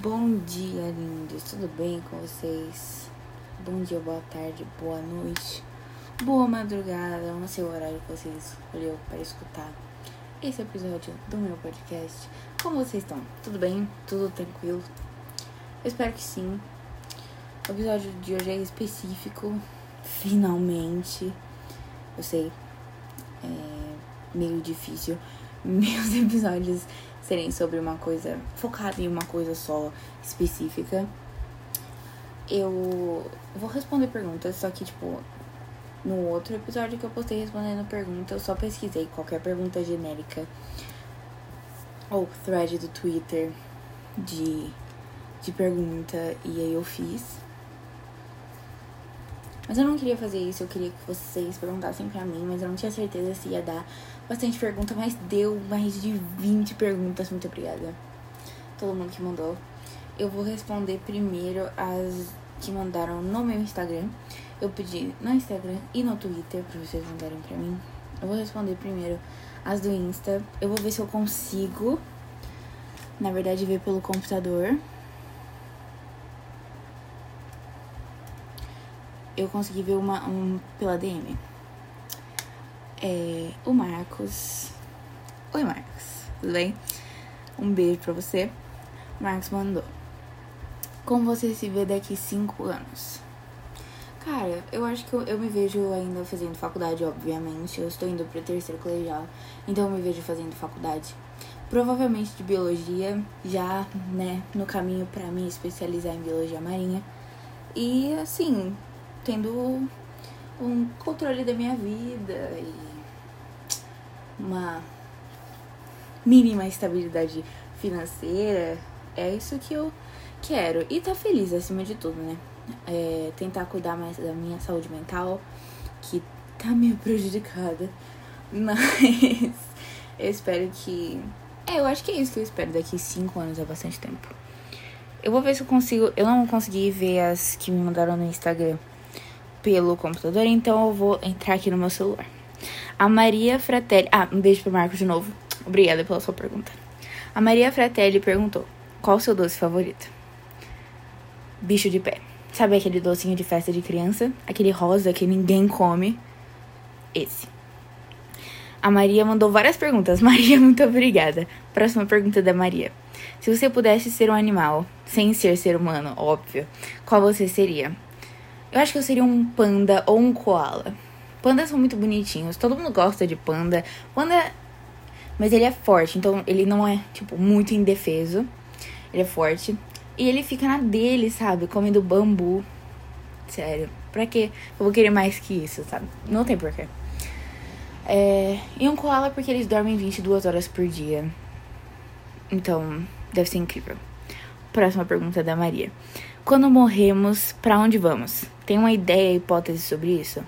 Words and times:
Bom 0.00 0.38
dia, 0.46 0.94
lindos. 0.96 1.42
Tudo 1.42 1.66
bem 1.76 2.00
com 2.08 2.18
vocês? 2.18 3.10
Bom 3.64 3.82
dia, 3.82 3.98
boa 3.98 4.22
tarde, 4.30 4.64
boa 4.80 5.02
noite, 5.02 5.64
boa 6.22 6.46
madrugada. 6.46 7.32
Não 7.32 7.48
sei 7.48 7.64
o 7.64 7.68
horário 7.68 8.00
que 8.06 8.12
vocês 8.12 8.54
escolheu 8.54 8.96
para 9.08 9.18
escutar 9.18 9.72
esse 10.40 10.62
episódio 10.62 11.12
do 11.26 11.36
meu 11.38 11.56
podcast. 11.56 12.28
Como 12.62 12.76
vocês 12.76 13.02
estão? 13.02 13.20
Tudo 13.42 13.58
bem? 13.58 13.88
Tudo 14.06 14.30
tranquilo? 14.30 14.84
Eu 15.82 15.88
espero 15.88 16.12
que 16.12 16.22
sim. 16.22 16.60
O 17.68 17.72
episódio 17.72 18.12
de 18.22 18.34
hoje 18.34 18.50
é 18.50 18.56
específico. 18.56 19.58
Finalmente. 20.04 21.32
Eu 22.16 22.22
sei. 22.22 22.52
É 23.42 23.88
meio 24.32 24.60
difícil 24.60 25.18
meus 25.64 26.14
episódios 26.14 26.82
serem 27.28 27.50
sobre 27.50 27.78
uma 27.78 27.96
coisa 27.96 28.38
focada 28.56 29.02
em 29.02 29.06
uma 29.06 29.24
coisa 29.26 29.54
só 29.54 29.92
específica. 30.22 31.06
Eu 32.50 33.30
vou 33.54 33.68
responder 33.68 34.06
perguntas, 34.06 34.56
só 34.56 34.70
que 34.70 34.82
tipo 34.84 35.20
no 36.02 36.28
outro 36.28 36.56
episódio 36.56 36.98
que 36.98 37.04
eu 37.04 37.10
postei 37.10 37.40
respondendo 37.40 37.86
pergunta, 37.86 38.34
eu 38.34 38.40
só 38.40 38.54
pesquisei 38.54 39.06
qualquer 39.14 39.40
pergunta 39.42 39.84
genérica 39.84 40.46
ou 42.10 42.26
thread 42.46 42.78
do 42.78 42.88
Twitter 42.88 43.52
de 44.16 44.70
de 45.42 45.52
pergunta 45.52 46.34
e 46.44 46.60
aí 46.60 46.72
eu 46.72 46.82
fiz. 46.82 47.36
Mas 49.68 49.76
eu 49.76 49.84
não 49.84 49.98
queria 49.98 50.16
fazer 50.16 50.38
isso, 50.38 50.62
eu 50.62 50.66
queria 50.66 50.88
que 50.88 51.06
vocês 51.06 51.58
perguntassem 51.58 52.08
pra 52.08 52.24
mim, 52.24 52.42
mas 52.46 52.62
eu 52.62 52.68
não 52.68 52.74
tinha 52.74 52.90
certeza 52.90 53.34
se 53.34 53.50
ia 53.50 53.60
dar 53.60 53.86
bastante 54.28 54.58
pergunta, 54.58 54.94
mas 54.94 55.14
deu 55.28 55.58
mais 55.68 56.02
de 56.02 56.12
20 56.38 56.74
perguntas. 56.74 57.30
Muito 57.30 57.46
obrigada. 57.46 57.94
Todo 58.78 58.94
mundo 58.94 59.10
que 59.10 59.22
mandou. 59.22 59.56
Eu 60.18 60.28
vou 60.28 60.44
responder 60.44 61.00
primeiro 61.06 61.68
as 61.76 62.28
que 62.60 62.70
mandaram 62.70 63.22
no 63.22 63.44
meu 63.44 63.58
Instagram. 63.60 64.08
Eu 64.60 64.68
pedi 64.68 65.12
no 65.20 65.32
Instagram 65.32 65.76
e 65.94 66.02
no 66.02 66.16
Twitter 66.16 66.62
pra 66.64 66.80
vocês 66.80 67.04
mandarem 67.06 67.40
pra 67.40 67.56
mim. 67.56 67.78
Eu 68.20 68.28
vou 68.28 68.36
responder 68.36 68.74
primeiro 68.76 69.18
as 69.64 69.80
do 69.80 69.90
Insta. 69.90 70.42
Eu 70.60 70.68
vou 70.68 70.76
ver 70.78 70.90
se 70.90 71.00
eu 71.00 71.06
consigo, 71.06 71.98
na 73.20 73.30
verdade, 73.30 73.64
ver 73.64 73.80
pelo 73.80 74.00
computador. 74.00 74.76
Eu 79.36 79.48
consegui 79.48 79.82
ver 79.82 79.94
uma 79.94 80.28
um, 80.28 80.58
pela 80.80 80.98
DM. 80.98 81.38
É, 83.00 83.50
o 83.64 83.72
Marcos. 83.72 84.70
Oi, 85.54 85.62
Marcos. 85.62 86.24
Tudo 86.40 86.52
bem? 86.52 86.74
Um 87.56 87.70
beijo 87.70 88.00
pra 88.00 88.12
você. 88.12 88.50
O 89.20 89.22
Marcos 89.22 89.50
mandou. 89.50 89.84
Como 91.04 91.24
você 91.24 91.54
se 91.54 91.68
vê 91.68 91.84
daqui 91.84 92.16
cinco 92.16 92.64
anos? 92.64 93.20
Cara, 94.24 94.64
eu 94.72 94.84
acho 94.84 95.06
que 95.06 95.14
eu, 95.14 95.22
eu 95.22 95.38
me 95.38 95.48
vejo 95.48 95.92
ainda 95.92 96.24
fazendo 96.24 96.56
faculdade, 96.56 97.04
obviamente. 97.04 97.80
Eu 97.80 97.86
estou 97.86 98.08
indo 98.08 98.24
pro 98.24 98.42
terceiro 98.42 98.82
colegial, 98.82 99.28
então 99.68 99.84
eu 99.84 99.90
me 99.92 100.02
vejo 100.02 100.20
fazendo 100.20 100.56
faculdade. 100.56 101.14
Provavelmente 101.70 102.32
de 102.36 102.42
biologia, 102.42 103.22
já, 103.44 103.86
né, 104.10 104.42
no 104.52 104.66
caminho 104.66 105.06
para 105.06 105.26
me 105.26 105.46
especializar 105.46 106.14
em 106.14 106.20
biologia 106.20 106.60
marinha. 106.60 107.00
E 107.76 108.12
assim, 108.14 108.76
tendo 109.24 109.88
um 110.60 110.88
controle 110.98 111.44
da 111.44 111.52
minha 111.52 111.74
vida 111.74 112.50
e 112.58 112.74
uma 114.38 114.82
mínima 116.24 116.66
estabilidade 116.66 117.44
financeira. 117.80 118.78
É 119.16 119.34
isso 119.34 119.58
que 119.58 119.74
eu 119.74 119.92
quero. 120.42 120.86
E 120.90 121.00
tá 121.00 121.14
feliz 121.14 121.52
acima 121.52 121.84
de 121.84 121.94
tudo, 121.94 122.20
né? 122.20 122.36
É, 122.86 123.32
tentar 123.36 123.64
cuidar 123.66 123.96
mais 123.96 124.16
da 124.16 124.32
minha 124.32 124.60
saúde 124.60 124.88
mental, 124.90 125.40
que 126.02 126.22
tá 126.58 126.68
meio 126.68 126.96
prejudicada. 126.96 127.88
Mas 128.52 129.54
eu 130.18 130.30
espero 130.30 130.70
que. 130.72 131.20
É, 131.66 131.80
eu 131.80 131.86
acho 131.86 132.02
que 132.02 132.10
é 132.10 132.14
isso 132.14 132.32
que 132.32 132.38
eu 132.38 132.44
espero 132.44 132.72
daqui 132.72 132.98
cinco 132.98 133.40
anos, 133.40 133.58
é 133.58 133.64
bastante 133.64 133.98
tempo. 133.98 134.28
Eu 135.22 135.32
vou 135.32 135.42
ver 135.42 135.54
se 135.54 135.62
eu 135.62 135.66
consigo. 135.66 136.12
Eu 136.16 136.26
não 136.26 136.46
consegui 136.46 136.90
ver 136.90 137.20
as 137.20 137.56
que 137.56 137.70
me 137.70 137.82
mandaram 137.82 138.16
no 138.16 138.24
Instagram 138.24 138.78
pelo 139.62 139.96
computador, 139.96 140.44
então 140.46 140.88
eu 140.88 140.92
vou 140.92 141.18
entrar 141.22 141.54
aqui 141.54 141.70
no 141.70 141.76
meu 141.76 141.90
celular. 141.90 142.26
A 142.98 143.08
Maria 143.08 143.58
Fratelli. 143.58 144.08
Ah, 144.10 144.28
um 144.32 144.40
beijo 144.40 144.62
pro 144.62 144.72
Marcos 144.72 144.98
de 144.98 145.04
novo. 145.04 145.32
Obrigada 145.64 146.04
pela 146.04 146.20
sua 146.20 146.34
pergunta. 146.34 146.72
A 147.34 147.40
Maria 147.40 147.70
Fratelli 147.70 148.18
perguntou: 148.18 148.66
Qual 149.00 149.16
o 149.16 149.20
seu 149.20 149.34
doce 149.34 149.58
favorito? 149.58 150.10
Bicho 151.60 151.88
de 151.88 152.00
pé. 152.00 152.18
Sabe 152.52 152.76
aquele 152.76 153.00
docinho 153.00 153.36
de 153.36 153.44
festa 153.44 153.72
de 153.72 153.82
criança? 153.82 154.32
Aquele 154.46 154.70
rosa 154.70 155.12
que 155.12 155.26
ninguém 155.26 155.68
come? 155.68 156.18
Esse. 157.14 157.46
A 158.82 158.90
Maria 158.90 159.24
mandou 159.24 159.50
várias 159.50 159.76
perguntas. 159.76 160.20
Maria, 160.22 160.58
muito 160.58 160.82
obrigada. 160.82 161.46
Próxima 161.72 162.06
pergunta 162.06 162.42
da 162.42 162.52
Maria. 162.52 162.90
Se 163.40 163.54
você 163.54 163.68
pudesse 163.70 164.10
ser 164.10 164.30
um 164.30 164.34
animal, 164.34 164.86
sem 165.06 165.32
ser 165.32 165.56
ser 165.56 165.76
humano, 165.76 166.14
óbvio, 166.16 166.66
qual 167.04 167.20
você 167.20 167.46
seria? 167.46 167.92
Eu 168.70 168.80
acho 168.80 168.92
que 168.92 168.98
eu 168.98 169.02
seria 169.02 169.24
um 169.24 169.44
panda 169.44 170.02
ou 170.06 170.18
um 170.18 170.32
koala. 170.32 170.94
Pandas 171.42 171.70
são 171.70 171.78
muito 171.78 171.96
bonitinhos, 171.96 172.56
todo 172.56 172.76
mundo 172.76 172.92
gosta 172.92 173.26
de 173.26 173.36
panda. 173.36 173.84
Panda. 174.14 174.52
Mas 175.38 175.52
ele 175.52 175.64
é 175.64 175.70
forte, 175.70 176.18
então 176.18 176.42
ele 176.46 176.66
não 176.66 176.86
é, 176.86 177.00
tipo, 177.14 177.38
muito 177.38 177.72
indefeso. 177.72 178.44
Ele 179.12 179.22
é 179.22 179.24
forte. 179.24 179.76
E 180.16 180.28
ele 180.28 180.42
fica 180.42 180.66
na 180.66 180.78
dele, 180.78 181.30
sabe? 181.30 181.66
Comendo 181.68 182.02
bambu. 182.02 182.64
Sério. 183.46 183.88
Pra 184.10 184.26
quê? 184.26 184.50
Eu 184.78 184.84
vou 184.84 184.92
querer 184.92 185.10
mais 185.10 185.38
que 185.38 185.54
isso, 185.54 185.84
sabe? 185.84 186.06
Não 186.28 186.44
tem 186.44 186.56
porquê. 186.56 186.86
É... 188.04 188.58
E 188.80 188.88
um 188.88 188.96
koala 188.96 189.30
porque 189.30 189.50
eles 189.50 189.66
dormem 189.66 189.96
22 189.96 190.44
horas 190.44 190.66
por 190.66 190.86
dia. 190.88 191.24
Então, 192.50 193.06
deve 193.32 193.48
ser 193.48 193.58
incrível. 193.58 193.96
Próxima 194.72 195.04
pergunta 195.04 195.42
da 195.44 195.54
Maria. 195.54 195.92
Quando 196.48 196.70
morremos, 196.70 197.52
para 197.60 197.78
onde 197.78 197.98
vamos? 197.98 198.46
Tem 198.64 198.78
uma 198.78 198.90
ideia, 198.90 199.36
hipótese 199.36 199.82
sobre 199.82 200.18
isso? 200.18 200.42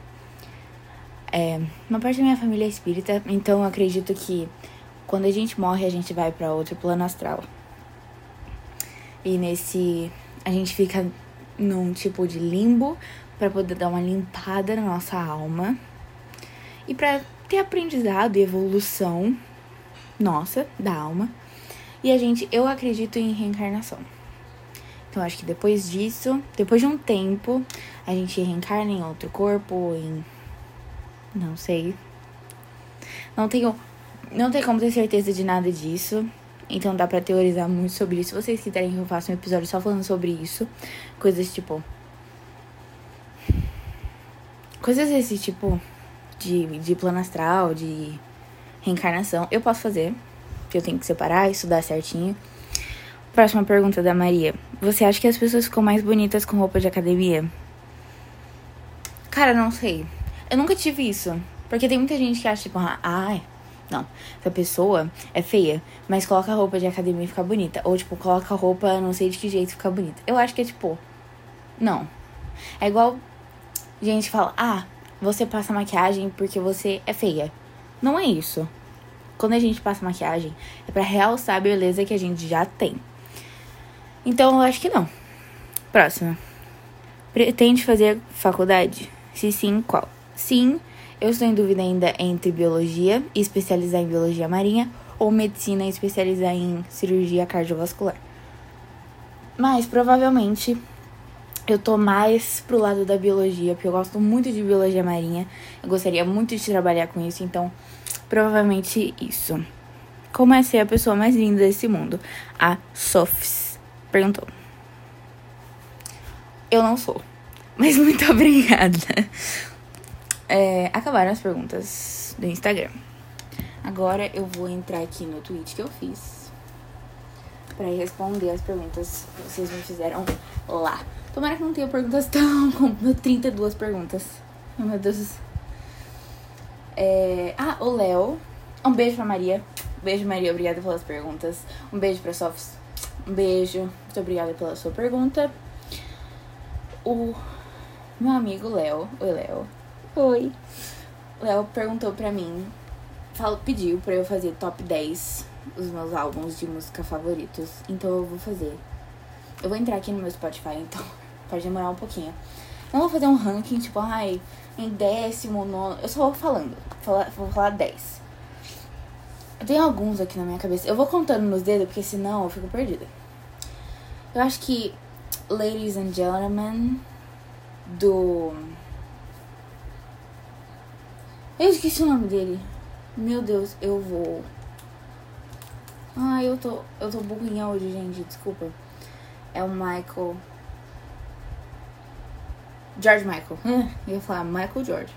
É, 1.31 1.61
uma 1.91 2.01
parte 2.01 2.17
da 2.17 2.23
minha 2.23 2.39
família 2.39 2.65
é 2.65 2.69
espírita, 2.69 3.23
então 3.27 3.59
eu 3.59 3.67
acredito 3.67 4.15
que 4.15 4.49
quando 5.07 5.27
a 5.27 5.31
gente 5.31 5.61
morre, 5.61 5.85
a 5.85 5.91
gente 5.91 6.15
vai 6.15 6.33
para 6.33 6.55
outro 6.55 6.75
plano 6.75 7.05
astral. 7.05 7.45
E 9.23 9.37
nesse 9.37 10.11
a 10.43 10.51
gente 10.51 10.75
fica 10.75 11.07
num 11.59 11.93
tipo 11.93 12.27
de 12.27 12.39
limbo 12.39 12.97
para 13.39 13.51
poder 13.51 13.75
dar 13.75 13.89
uma 13.89 14.01
limpada 14.01 14.75
na 14.75 14.81
nossa 14.81 15.19
alma 15.19 15.77
e 16.89 16.95
para 16.95 17.21
ter 17.47 17.59
aprendizado 17.59 18.39
e 18.39 18.41
evolução 18.41 19.37
nossa 20.19 20.67
da 20.79 20.95
alma. 20.95 21.29
E 22.03 22.11
a 22.11 22.17
gente, 22.17 22.49
eu 22.51 22.67
acredito 22.67 23.19
em 23.19 23.35
reencarnação. 23.35 23.99
Então 25.11 25.23
acho 25.23 25.39
que 25.39 25.45
depois 25.45 25.91
disso, 25.91 26.41
depois 26.57 26.81
de 26.81 26.87
um 26.87 26.97
tempo, 26.97 27.65
a 28.07 28.13
gente 28.13 28.41
reencarna 28.41 28.93
em 28.93 29.03
outro 29.03 29.29
corpo, 29.29 29.93
em 29.97 30.25
não 31.35 31.57
sei. 31.57 31.95
Não 33.37 33.49
tenho. 33.49 33.75
Não 34.33 34.51
tem 34.51 34.63
como 34.63 34.79
ter 34.79 34.91
certeza 34.91 35.33
de 35.33 35.45
nada 35.45 35.71
disso. 35.71 36.25
Então 36.69 36.95
dá 36.95 37.07
pra 37.07 37.21
teorizar 37.21 37.69
muito 37.69 37.93
sobre 37.93 38.21
isso. 38.21 38.31
Se 38.31 38.35
vocês 38.35 38.61
quiserem 38.61 38.93
que 38.93 38.99
eu 38.99 39.07
faça 39.07 39.33
um 39.33 39.35
episódio 39.35 39.67
só 39.67 39.81
falando 39.81 40.05
sobre 40.05 40.31
isso. 40.31 40.67
Coisas 41.19 41.53
tipo. 41.53 41.83
Coisas 44.81 45.09
desse 45.09 45.39
tipo. 45.39 45.81
De, 46.39 46.79
de 46.79 46.95
plano 46.95 47.19
astral, 47.19 47.75
de 47.75 48.19
reencarnação. 48.81 49.47
Eu 49.51 49.61
posso 49.61 49.81
fazer. 49.81 50.15
Que 50.69 50.79
eu 50.79 50.83
tenho 50.83 50.99
que 50.99 51.07
separar, 51.07 51.51
estudar 51.51 51.83
certinho. 51.83 52.37
Próxima 53.33 53.65
pergunta 53.65 54.03
da 54.03 54.15
Maria. 54.15 54.55
Você 54.81 55.05
acha 55.05 55.21
que 55.21 55.29
as 55.29 55.39
pessoas 55.39 55.67
ficam 55.67 55.83
mais 55.83 56.03
bonitas 56.03 56.45
com 56.45 56.57
roupa 56.57 56.81
de 56.81 56.89
academia? 56.89 57.45
Cara, 59.31 59.55
não 59.55 59.71
sei. 59.71 60.05
Eu 60.51 60.59
nunca 60.59 60.75
tive 60.75 61.09
isso. 61.09 61.41
Porque 61.69 61.89
tem 61.89 61.99
muita 61.99 62.17
gente 62.17 62.41
que 62.41 62.49
acha, 62.49 62.65
tipo, 62.65 62.79
ai, 63.03 63.41
não, 63.89 64.05
essa 64.41 64.51
pessoa 64.51 65.11
é 65.33 65.41
feia, 65.41 65.81
mas 66.09 66.27
coloca 66.27 66.53
roupa 66.53 66.81
de 66.81 66.87
academia 66.87 67.25
e 67.25 67.29
fica 67.29 67.43
bonita. 67.43 67.81
Ou, 67.85 67.97
tipo, 67.97 68.17
coloca 68.17 68.55
roupa 68.55 69.01
não 69.01 69.13
sei 69.13 69.31
de 69.31 69.39
que 69.39 69.49
jeito 69.49 69.71
fica 69.71 69.91
bonita. 69.91 70.21
Eu 70.27 70.37
acho 70.37 70.53
que 70.53 70.63
é, 70.63 70.65
tipo, 70.65 70.99
não. 71.79 72.09
É 72.81 72.89
igual 72.89 73.17
gente 74.03 74.31
fala, 74.31 74.53
ah, 74.57 74.85
você 75.21 75.45
passa 75.45 75.73
maquiagem 75.73 76.31
porque 76.31 76.59
você 76.59 77.01
é 77.07 77.13
feia. 77.13 77.53
Não 78.01 78.19
é 78.19 78.25
isso. 78.25 78.69
Quando 79.37 79.53
a 79.53 79.59
gente 79.59 79.81
passa 79.81 80.05
maquiagem, 80.05 80.55
é 80.89 80.93
pra 80.93 81.03
realçar 81.03 81.57
a 81.57 81.61
beleza 81.61 82.05
que 82.05 82.15
a 82.15 82.19
gente 82.19 82.47
já 82.49 82.65
tem. 82.65 82.97
Então, 84.25 84.57
eu 84.57 84.61
acho 84.61 84.81
que 84.81 84.89
não. 84.89 85.09
Próxima. 85.93 86.37
Pretende 87.33 87.85
fazer 87.85 88.19
faculdade? 88.31 89.11
Se 89.35 89.51
sim, 89.53 89.83
qual? 89.87 90.09
Sim, 90.35 90.81
eu 91.21 91.31
estou 91.31 91.47
em 91.47 91.55
dúvida 91.55 91.81
ainda 91.81 92.15
entre 92.19 92.51
biologia 92.51 93.23
e 93.35 93.41
especializar 93.41 94.01
em 94.01 94.07
biologia 94.07 94.49
marinha 94.49 94.91
ou 95.19 95.31
medicina 95.31 95.85
e 95.85 95.89
especializar 95.89 96.55
em 96.55 96.85
cirurgia 96.89 97.47
cardiovascular. 97.47 98.17
Mas 99.57 99.87
provavelmente 99.87 100.77
eu 101.67 101.79
tô 101.79 101.97
mais 101.97 102.65
pro 102.67 102.79
lado 102.79 103.05
da 103.05 103.17
biologia, 103.17 103.75
porque 103.75 103.87
eu 103.87 103.93
gosto 103.93 104.19
muito 104.19 104.51
de 104.51 104.63
biologia 104.63 105.05
marinha. 105.05 105.47
Eu 105.83 105.89
gostaria 105.89 106.25
muito 106.25 106.57
de 106.57 106.65
trabalhar 106.65 107.07
com 107.07 107.25
isso, 107.27 107.45
então 107.45 107.71
provavelmente 108.29 109.15
isso. 109.21 109.63
Como 110.33 110.55
é 110.55 110.63
ser 110.63 110.79
a 110.79 110.87
pessoa 110.87 111.15
mais 111.15 111.37
linda 111.37 111.59
desse 111.59 111.87
mundo? 111.87 112.19
A 112.59 112.77
Sofs 112.95 113.70
perguntou. 114.11 114.47
Eu 116.71 116.83
não 116.83 116.97
sou, 116.97 117.21
mas 117.77 117.97
muito 117.97 118.31
obrigada. 118.31 118.99
É, 120.49 120.87
acabaram 120.93 121.31
as 121.31 121.41
perguntas 121.41 122.35
do 122.39 122.47
Instagram. 122.47 122.91
Agora 123.83 124.31
eu 124.35 124.47
vou 124.47 124.69
entrar 124.69 125.03
aqui 125.03 125.25
no 125.25 125.41
tweet 125.41 125.75
que 125.75 125.83
eu 125.83 125.89
fiz 125.89 126.41
para 127.77 127.87
responder 127.87 128.51
as 128.51 128.61
perguntas 128.61 129.25
que 129.37 129.43
vocês 129.43 129.71
me 129.71 129.83
fizeram 129.83 130.25
lá. 130.69 131.01
Tomara 131.33 131.57
que 131.57 131.63
não 131.63 131.73
tenha 131.73 131.89
perguntas 131.89 132.27
tão 132.31 132.71
como 132.73 133.15
32 133.15 133.75
perguntas. 133.75 134.25
Oh, 134.79 134.83
meu 134.83 134.99
Deus. 134.99 135.35
É... 136.97 137.55
Ah, 137.57 137.77
o 137.81 137.97
Léo. 137.97 138.39
Um 138.85 138.93
beijo 138.93 139.17
pra 139.17 139.25
Maria. 139.25 139.63
Um 139.99 140.05
beijo, 140.05 140.27
Maria. 140.27 140.51
Obrigada 140.51 140.81
pelas 140.81 141.03
perguntas. 141.03 141.59
Um 141.93 141.99
beijo 141.99 142.21
pra 142.21 142.35
Sofs. 142.35 142.80
Um 143.31 143.33
beijo. 143.33 143.79
Muito 143.79 144.19
obrigada 144.19 144.53
pela 144.55 144.75
sua 144.75 144.91
pergunta. 144.91 145.49
O 147.05 147.33
meu 148.19 148.33
amigo 148.33 148.69
Léo. 148.69 149.09
Oi, 149.21 149.31
Léo. 149.31 149.67
Oi. 150.17 150.53
Léo 151.41 151.65
perguntou 151.73 152.13
pra 152.13 152.33
mim. 152.33 152.67
Falo, 153.35 153.57
pediu 153.59 154.01
pra 154.01 154.15
eu 154.15 154.25
fazer 154.25 154.53
top 154.59 154.83
10 154.83 155.47
os 155.77 155.87
meus 155.87 156.13
álbuns 156.13 156.59
de 156.59 156.67
música 156.67 157.05
favoritos. 157.05 157.71
Então 157.89 158.11
eu 158.11 158.25
vou 158.25 158.37
fazer. 158.37 158.77
Eu 159.63 159.69
vou 159.69 159.79
entrar 159.79 159.95
aqui 159.95 160.11
no 160.11 160.19
meu 160.19 160.31
Spotify, 160.33 160.79
então 160.79 161.01
pode 161.49 161.63
demorar 161.63 161.91
um 161.91 161.95
pouquinho. 161.95 162.35
Não 162.93 162.99
vou 162.99 163.09
fazer 163.09 163.29
um 163.29 163.37
ranking, 163.37 163.79
tipo, 163.79 164.01
ai, 164.01 164.41
em 164.77 164.89
décimo, 164.89 165.65
nono. 165.65 165.97
Eu 166.03 166.09
só 166.09 166.25
vou 166.25 166.35
falando. 166.35 166.77
Falar, 167.03 167.31
vou 167.37 167.47
falar 167.53 167.71
10. 167.71 168.21
Eu 169.61 169.67
tenho 169.67 169.85
alguns 169.85 170.21
aqui 170.21 170.37
na 170.37 170.45
minha 170.45 170.59
cabeça. 170.59 170.89
Eu 170.89 170.97
vou 170.97 171.07
contando 171.07 171.45
nos 171.45 171.63
dedos, 171.63 171.87
porque 171.87 172.03
senão 172.03 172.43
eu 172.43 172.51
fico 172.51 172.67
perdida. 172.67 173.20
Eu 174.33 174.43
acho 174.43 174.61
que 174.61 174.95
Ladies 175.49 175.97
and 175.97 176.13
Gentlemen 176.13 177.01
do. 177.99 178.53
Eu 181.59 181.71
esqueci 181.71 182.03
o 182.05 182.07
nome 182.07 182.29
dele. 182.29 182.61
Meu 183.17 183.43
Deus, 183.43 183.77
eu 183.83 184.01
vou. 184.01 184.45
Ai, 186.17 186.47
eu 186.47 186.57
tô. 186.57 186.83
Eu 187.01 187.11
tô 187.11 187.19
burrinha 187.19 187.67
hoje, 187.67 187.91
gente. 187.91 188.23
Desculpa. 188.23 188.67
É 189.53 189.65
o 189.65 189.69
Michael. 189.69 190.37
George 193.01 193.25
Michael. 193.25 193.59
Eu 194.07 194.15
ia 194.15 194.21
falar 194.21 194.45
Michael 194.45 194.85
George. 194.85 195.15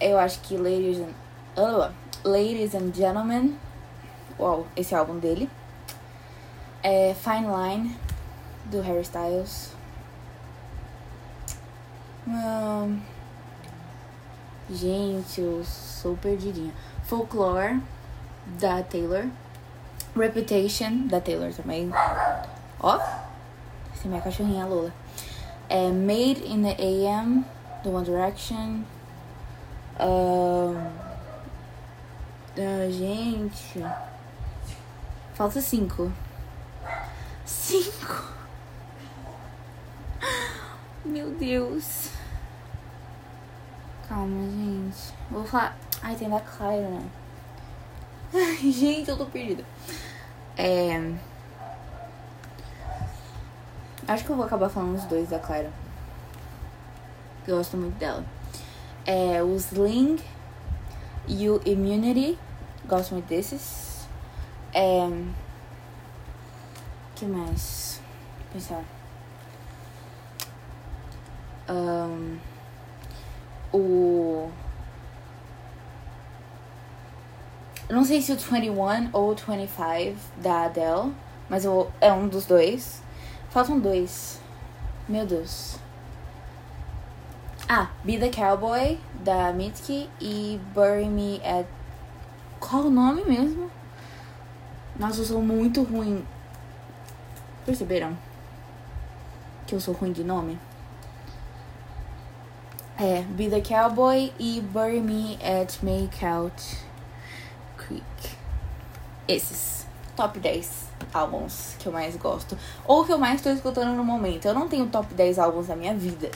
Eu 0.00 0.18
acho 0.20 0.40
que 0.42 0.56
Ladies 0.56 0.98
and. 1.00 1.14
Oh, 1.56 2.28
Ladies 2.28 2.76
and 2.76 2.92
Gentlemen. 2.94 3.58
Uau, 4.38 4.66
esse 4.76 4.94
álbum 4.94 5.18
dele. 5.18 5.50
É 6.86 7.14
Fine 7.14 7.46
Line, 7.46 7.96
do 8.66 8.82
Harry 8.82 9.00
Styles. 9.00 9.72
Um, 12.28 13.00
gente, 14.68 15.40
eu 15.40 15.64
sou 15.64 16.14
perdidinha. 16.14 16.74
Folklore, 17.04 17.80
da 18.60 18.82
Taylor. 18.82 19.28
Reputation, 20.14 21.06
da 21.06 21.22
Taylor 21.22 21.54
também. 21.54 21.90
Ó, 22.80 22.96
essa 22.96 24.04
é 24.04 24.08
minha 24.08 24.20
cachorrinha 24.20 24.66
Lola. 24.66 24.92
É 25.70 25.88
Made 25.88 26.44
in 26.46 26.62
the 26.64 26.76
AM, 26.78 27.46
do 27.82 27.94
One 27.94 28.04
Direction. 28.04 28.84
Um, 29.98 30.76
uh, 32.58 32.92
gente. 32.92 33.82
Falta 35.32 35.62
cinco. 35.62 36.12
Cinco. 37.44 38.24
Meu 41.04 41.30
Deus. 41.32 42.10
Calma, 44.08 44.48
gente. 44.50 45.14
Vou 45.30 45.44
falar. 45.44 45.76
Ai, 46.02 46.16
tem 46.16 46.28
da 46.28 46.40
Clara, 46.40 46.88
né? 46.88 47.06
Ai, 48.34 48.72
gente, 48.72 49.10
eu 49.10 49.16
tô 49.16 49.26
perdida. 49.26 49.64
É. 50.56 51.12
Acho 54.08 54.24
que 54.24 54.30
eu 54.30 54.36
vou 54.36 54.44
acabar 54.44 54.68
falando 54.68 54.96
os 54.96 55.04
dois 55.04 55.28
da 55.28 55.38
Clara. 55.38 55.70
Eu 57.46 57.56
gosto 57.56 57.76
muito 57.76 57.98
dela. 57.98 58.24
É 59.06 59.42
o 59.42 59.54
Sling 59.56 60.18
e 61.28 61.48
o 61.48 61.60
Immunity. 61.66 62.38
Gosto 62.86 63.12
muito 63.12 63.26
desses. 63.26 64.06
É. 64.72 65.43
que 67.24 67.30
mais? 67.30 68.00
Pensar. 68.52 68.84
Um, 71.68 72.38
o. 73.72 74.50
Eu 77.88 77.96
não 77.96 78.04
sei 78.04 78.20
se 78.20 78.32
o 78.32 78.36
21 78.36 79.08
ou 79.12 79.30
o 79.30 79.34
25 79.34 80.18
da 80.36 80.64
Adele, 80.64 81.14
mas 81.48 81.64
eu, 81.64 81.90
é 82.00 82.12
um 82.12 82.28
dos 82.28 82.44
dois. 82.44 83.02
Faltam 83.48 83.78
dois. 83.78 84.38
Meu 85.08 85.26
Deus. 85.26 85.78
Ah, 87.66 87.90
Be 88.04 88.18
the 88.18 88.28
Cowboy, 88.28 89.00
da 89.22 89.50
Mitski, 89.52 90.10
e 90.20 90.60
Bury 90.74 91.08
Me 91.08 91.40
at. 91.42 91.66
Qual 92.60 92.82
o 92.82 92.90
nome 92.90 93.24
mesmo? 93.24 93.70
Nossa, 94.98 95.20
eu 95.20 95.24
sou 95.24 95.42
muito 95.42 95.82
ruim. 95.82 96.24
Perceberam? 97.64 98.16
Que 99.66 99.74
eu 99.74 99.80
sou 99.80 99.94
ruim 99.94 100.12
de 100.12 100.22
nome? 100.22 100.58
É, 102.98 103.22
Be 103.22 103.48
the 103.48 103.60
Cowboy 103.60 104.32
e 104.38 104.60
Bury 104.60 105.00
Me 105.00 105.36
at 105.42 105.82
Makeout 105.82 106.78
Creek. 107.76 108.04
Esses. 109.26 109.86
Top 110.14 110.38
10 110.38 110.84
álbuns 111.12 111.74
que 111.78 111.86
eu 111.86 111.92
mais 111.92 112.14
gosto. 112.16 112.56
Ou 112.86 113.04
que 113.04 113.12
eu 113.12 113.18
mais 113.18 113.40
tô 113.40 113.50
escutando 113.50 113.96
no 113.96 114.04
momento. 114.04 114.46
Eu 114.46 114.54
não 114.54 114.68
tenho 114.68 114.86
top 114.86 115.12
10 115.12 115.38
álbuns 115.38 115.66
da 115.66 115.74
minha 115.74 115.94
vida. 115.94 116.30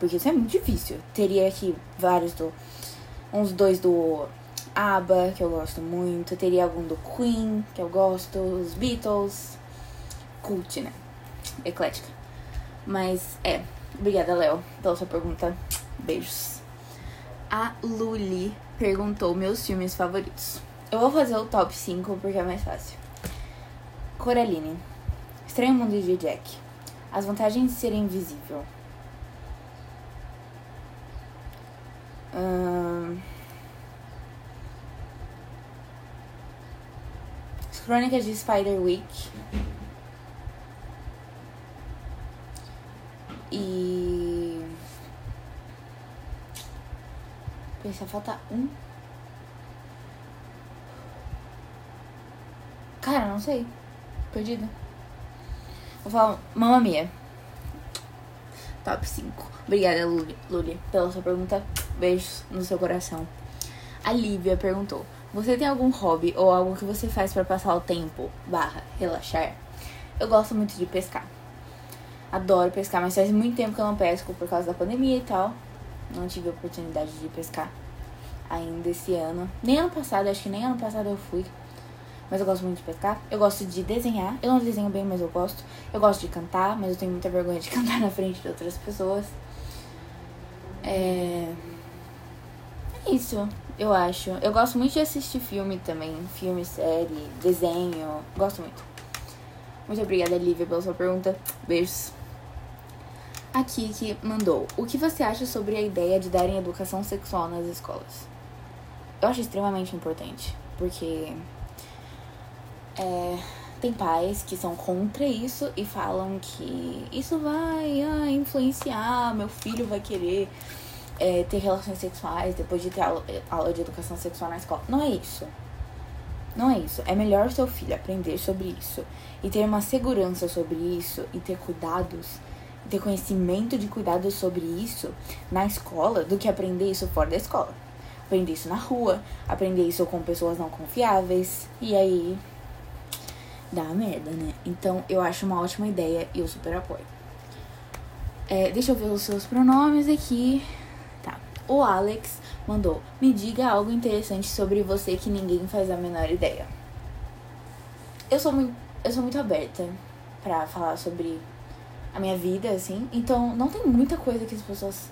Porque 0.00 0.16
isso 0.16 0.28
é 0.28 0.32
muito 0.32 0.50
difícil. 0.50 0.98
Teria 1.14 1.46
aqui 1.46 1.76
vários 1.98 2.32
do. 2.32 2.52
Uns 3.32 3.52
dois 3.52 3.78
do 3.78 4.26
ABBA, 4.74 5.32
que 5.36 5.44
eu 5.44 5.50
gosto 5.50 5.80
muito. 5.80 6.36
Teria 6.36 6.64
algum 6.64 6.82
do 6.82 6.96
Queen, 7.16 7.64
que 7.74 7.80
eu 7.80 7.88
gosto. 7.88 8.38
Os 8.38 8.74
Beatles. 8.74 9.58
Cult, 10.48 10.80
né? 10.80 10.90
Eclética. 11.62 12.08
Mas 12.86 13.38
é. 13.44 13.60
Obrigada, 13.98 14.34
Léo, 14.34 14.62
pela 14.82 14.96
sua 14.96 15.06
pergunta. 15.06 15.54
Beijos. 15.98 16.62
A 17.50 17.74
Luli 17.82 18.56
perguntou 18.78 19.34
meus 19.34 19.66
filmes 19.66 19.94
favoritos. 19.94 20.60
Eu 20.90 21.00
vou 21.00 21.10
fazer 21.10 21.36
o 21.36 21.44
top 21.44 21.74
5 21.74 22.18
porque 22.22 22.38
é 22.38 22.42
mais 22.42 22.62
fácil. 22.62 22.96
Coraline. 24.16 24.78
Estranho 25.46 25.74
Mundo 25.74 25.90
de 25.90 26.16
Jack. 26.16 26.56
As 27.12 27.26
vantagens 27.26 27.70
de 27.70 27.76
ser 27.78 27.92
invisível. 27.92 28.64
As 37.70 37.80
Crônicas 37.80 38.24
de 38.24 38.34
Spider 38.34 38.80
Week. 38.80 39.30
E. 43.50 44.64
Pensar, 47.82 48.06
falta 48.06 48.38
um. 48.50 48.68
Cara, 53.00 53.26
não 53.26 53.40
sei. 53.40 53.66
Perdida. 54.32 54.68
Vou 56.02 56.12
falar 56.12 56.38
Mamma 56.54 56.80
Mia. 56.80 57.10
Top 58.84 59.06
5. 59.06 59.50
Obrigada, 59.66 60.06
Luli, 60.06 60.36
Luli, 60.50 60.80
pela 60.90 61.10
sua 61.10 61.22
pergunta. 61.22 61.62
Beijos 61.98 62.44
no 62.50 62.64
seu 62.64 62.78
coração. 62.78 63.26
A 64.04 64.12
Lívia 64.12 64.56
perguntou: 64.56 65.04
Você 65.32 65.56
tem 65.56 65.66
algum 65.66 65.90
hobby 65.90 66.32
ou 66.36 66.50
algo 66.50 66.76
que 66.76 66.84
você 66.84 67.08
faz 67.08 67.32
para 67.32 67.44
passar 67.44 67.74
o 67.74 67.80
tempo 67.80 68.30
barra 68.46 68.82
relaxar? 68.98 69.54
Eu 70.18 70.28
gosto 70.28 70.54
muito 70.54 70.76
de 70.76 70.86
pescar. 70.86 71.24
Adoro 72.30 72.70
pescar, 72.70 73.00
mas 73.00 73.14
faz 73.14 73.30
muito 73.30 73.56
tempo 73.56 73.74
que 73.74 73.80
eu 73.80 73.86
não 73.86 73.96
pesco 73.96 74.34
por 74.34 74.48
causa 74.48 74.66
da 74.66 74.74
pandemia 74.74 75.16
e 75.16 75.22
tal. 75.22 75.52
Não 76.14 76.26
tive 76.26 76.50
oportunidade 76.50 77.10
de 77.12 77.28
pescar 77.28 77.70
ainda 78.50 78.88
esse 78.88 79.14
ano. 79.14 79.50
Nem 79.62 79.78
ano 79.78 79.90
passado, 79.90 80.28
acho 80.28 80.42
que 80.42 80.48
nem 80.48 80.64
ano 80.64 80.78
passado 80.78 81.08
eu 81.08 81.16
fui. 81.16 81.44
mas 82.30 82.40
eu 82.40 82.46
gosto 82.46 82.62
muito 82.64 82.78
de 82.78 82.84
pescar. 82.84 83.18
Eu 83.30 83.38
gosto 83.38 83.64
de 83.64 83.82
desenhar. 83.82 84.36
Eu 84.42 84.52
não 84.52 84.58
desenho 84.58 84.90
bem, 84.90 85.04
mas 85.04 85.20
eu 85.20 85.28
gosto. 85.28 85.62
Eu 85.92 86.00
gosto 86.00 86.20
de 86.20 86.28
cantar, 86.28 86.78
mas 86.78 86.90
eu 86.90 86.96
tenho 86.96 87.12
muita 87.12 87.30
vergonha 87.30 87.60
de 87.60 87.68
cantar 87.70 88.00
na 88.00 88.10
frente 88.10 88.40
de 88.40 88.48
outras 88.48 88.76
pessoas. 88.78 89.26
É. 90.82 91.52
É 93.06 93.10
isso, 93.10 93.48
eu 93.78 93.92
acho. 93.92 94.30
Eu 94.42 94.52
gosto 94.52 94.76
muito 94.76 94.92
de 94.92 95.00
assistir 95.00 95.40
filme 95.40 95.80
também. 95.84 96.14
Filme, 96.34 96.64
série, 96.64 97.26
desenho. 97.42 98.20
Gosto 98.36 98.60
muito. 98.60 98.84
Muito 99.86 100.02
obrigada, 100.02 100.36
Lívia, 100.36 100.66
pela 100.66 100.82
sua 100.82 100.92
pergunta. 100.92 101.34
Beijos. 101.66 102.12
A 103.58 103.64
Kiki 103.64 104.16
mandou: 104.22 104.68
O 104.76 104.86
que 104.86 104.96
você 104.96 105.24
acha 105.24 105.44
sobre 105.44 105.74
a 105.74 105.82
ideia 105.82 106.20
de 106.20 106.28
darem 106.28 106.56
educação 106.58 107.02
sexual 107.02 107.48
nas 107.48 107.66
escolas? 107.66 108.28
Eu 109.20 109.28
acho 109.28 109.40
extremamente 109.40 109.96
importante, 109.96 110.56
porque 110.76 111.32
é, 112.96 113.38
tem 113.80 113.92
pais 113.92 114.44
que 114.46 114.56
são 114.56 114.76
contra 114.76 115.24
isso 115.24 115.72
e 115.76 115.84
falam 115.84 116.38
que 116.40 117.04
isso 117.10 117.36
vai 117.40 118.00
ah, 118.00 118.30
influenciar, 118.30 119.34
meu 119.34 119.48
filho 119.48 119.88
vai 119.88 119.98
querer 119.98 120.48
é, 121.18 121.42
ter 121.42 121.58
relações 121.58 121.98
sexuais 121.98 122.54
depois 122.54 122.80
de 122.80 122.90
ter 122.90 123.00
aula, 123.00 123.24
aula 123.50 123.72
de 123.72 123.80
educação 123.80 124.16
sexual 124.16 124.50
na 124.50 124.58
escola. 124.58 124.84
Não 124.88 125.02
é 125.02 125.08
isso. 125.08 125.44
Não 126.54 126.70
é 126.70 126.78
isso. 126.78 127.02
É 127.06 127.14
melhor 127.16 127.50
seu 127.50 127.66
filho 127.66 127.96
aprender 127.96 128.38
sobre 128.38 128.68
isso 128.78 129.04
e 129.42 129.50
ter 129.50 129.64
uma 129.64 129.80
segurança 129.80 130.46
sobre 130.46 130.76
isso 130.76 131.24
e 131.34 131.40
ter 131.40 131.58
cuidados, 131.58 132.38
ter 132.88 133.00
conhecimento 133.00 133.78
de 133.78 133.86
cuidados 133.86 134.34
sobre 134.34 134.60
isso 134.60 135.10
na 135.50 135.66
escola 135.66 136.24
do 136.24 136.36
que 136.36 136.48
aprender 136.48 136.90
isso 136.90 137.06
fora 137.08 137.30
da 137.30 137.36
escola. 137.36 137.72
Aprender 138.26 138.52
isso 138.52 138.68
na 138.68 138.76
rua, 138.76 139.22
aprender 139.48 139.82
isso 139.82 140.04
com 140.06 140.20
pessoas 140.22 140.58
não 140.58 140.68
confiáveis 140.68 141.68
e 141.80 141.96
aí 141.96 142.38
dá 143.72 143.84
merda, 143.84 144.30
né? 144.30 144.52
Então 144.64 145.04
eu 145.08 145.20
acho 145.20 145.46
uma 145.46 145.60
ótima 145.60 145.86
ideia 145.86 146.28
e 146.34 146.40
eu 146.40 146.48
super 146.48 146.76
apoio. 146.76 147.04
É, 148.48 148.70
deixa 148.70 148.92
eu 148.92 148.96
ver 148.96 149.10
os 149.10 149.22
seus 149.22 149.44
pronomes 149.44 150.08
aqui. 150.08 150.64
Tá. 151.22 151.38
O 151.66 151.82
Alex 151.82 152.38
mandou: 152.66 153.02
Me 153.20 153.32
diga 153.32 153.68
algo 153.68 153.90
interessante 153.90 154.48
sobre 154.48 154.82
você 154.82 155.16
que 155.16 155.28
ninguém 155.28 155.66
faz 155.68 155.90
a 155.90 155.96
menor 155.96 156.30
ideia. 156.30 156.66
Eu 158.30 158.38
sou 158.38 158.52
muito, 158.52 158.74
eu 159.04 159.12
sou 159.12 159.22
muito 159.22 159.38
aberta 159.38 159.86
para 160.42 160.66
falar 160.66 160.96
sobre 160.96 161.38
a 162.14 162.20
minha 162.20 162.36
vida, 162.36 162.70
assim. 162.70 163.08
Então 163.12 163.54
não 163.56 163.68
tem 163.68 163.84
muita 163.86 164.16
coisa 164.16 164.44
que 164.44 164.54
as 164.54 164.62
pessoas 164.62 165.08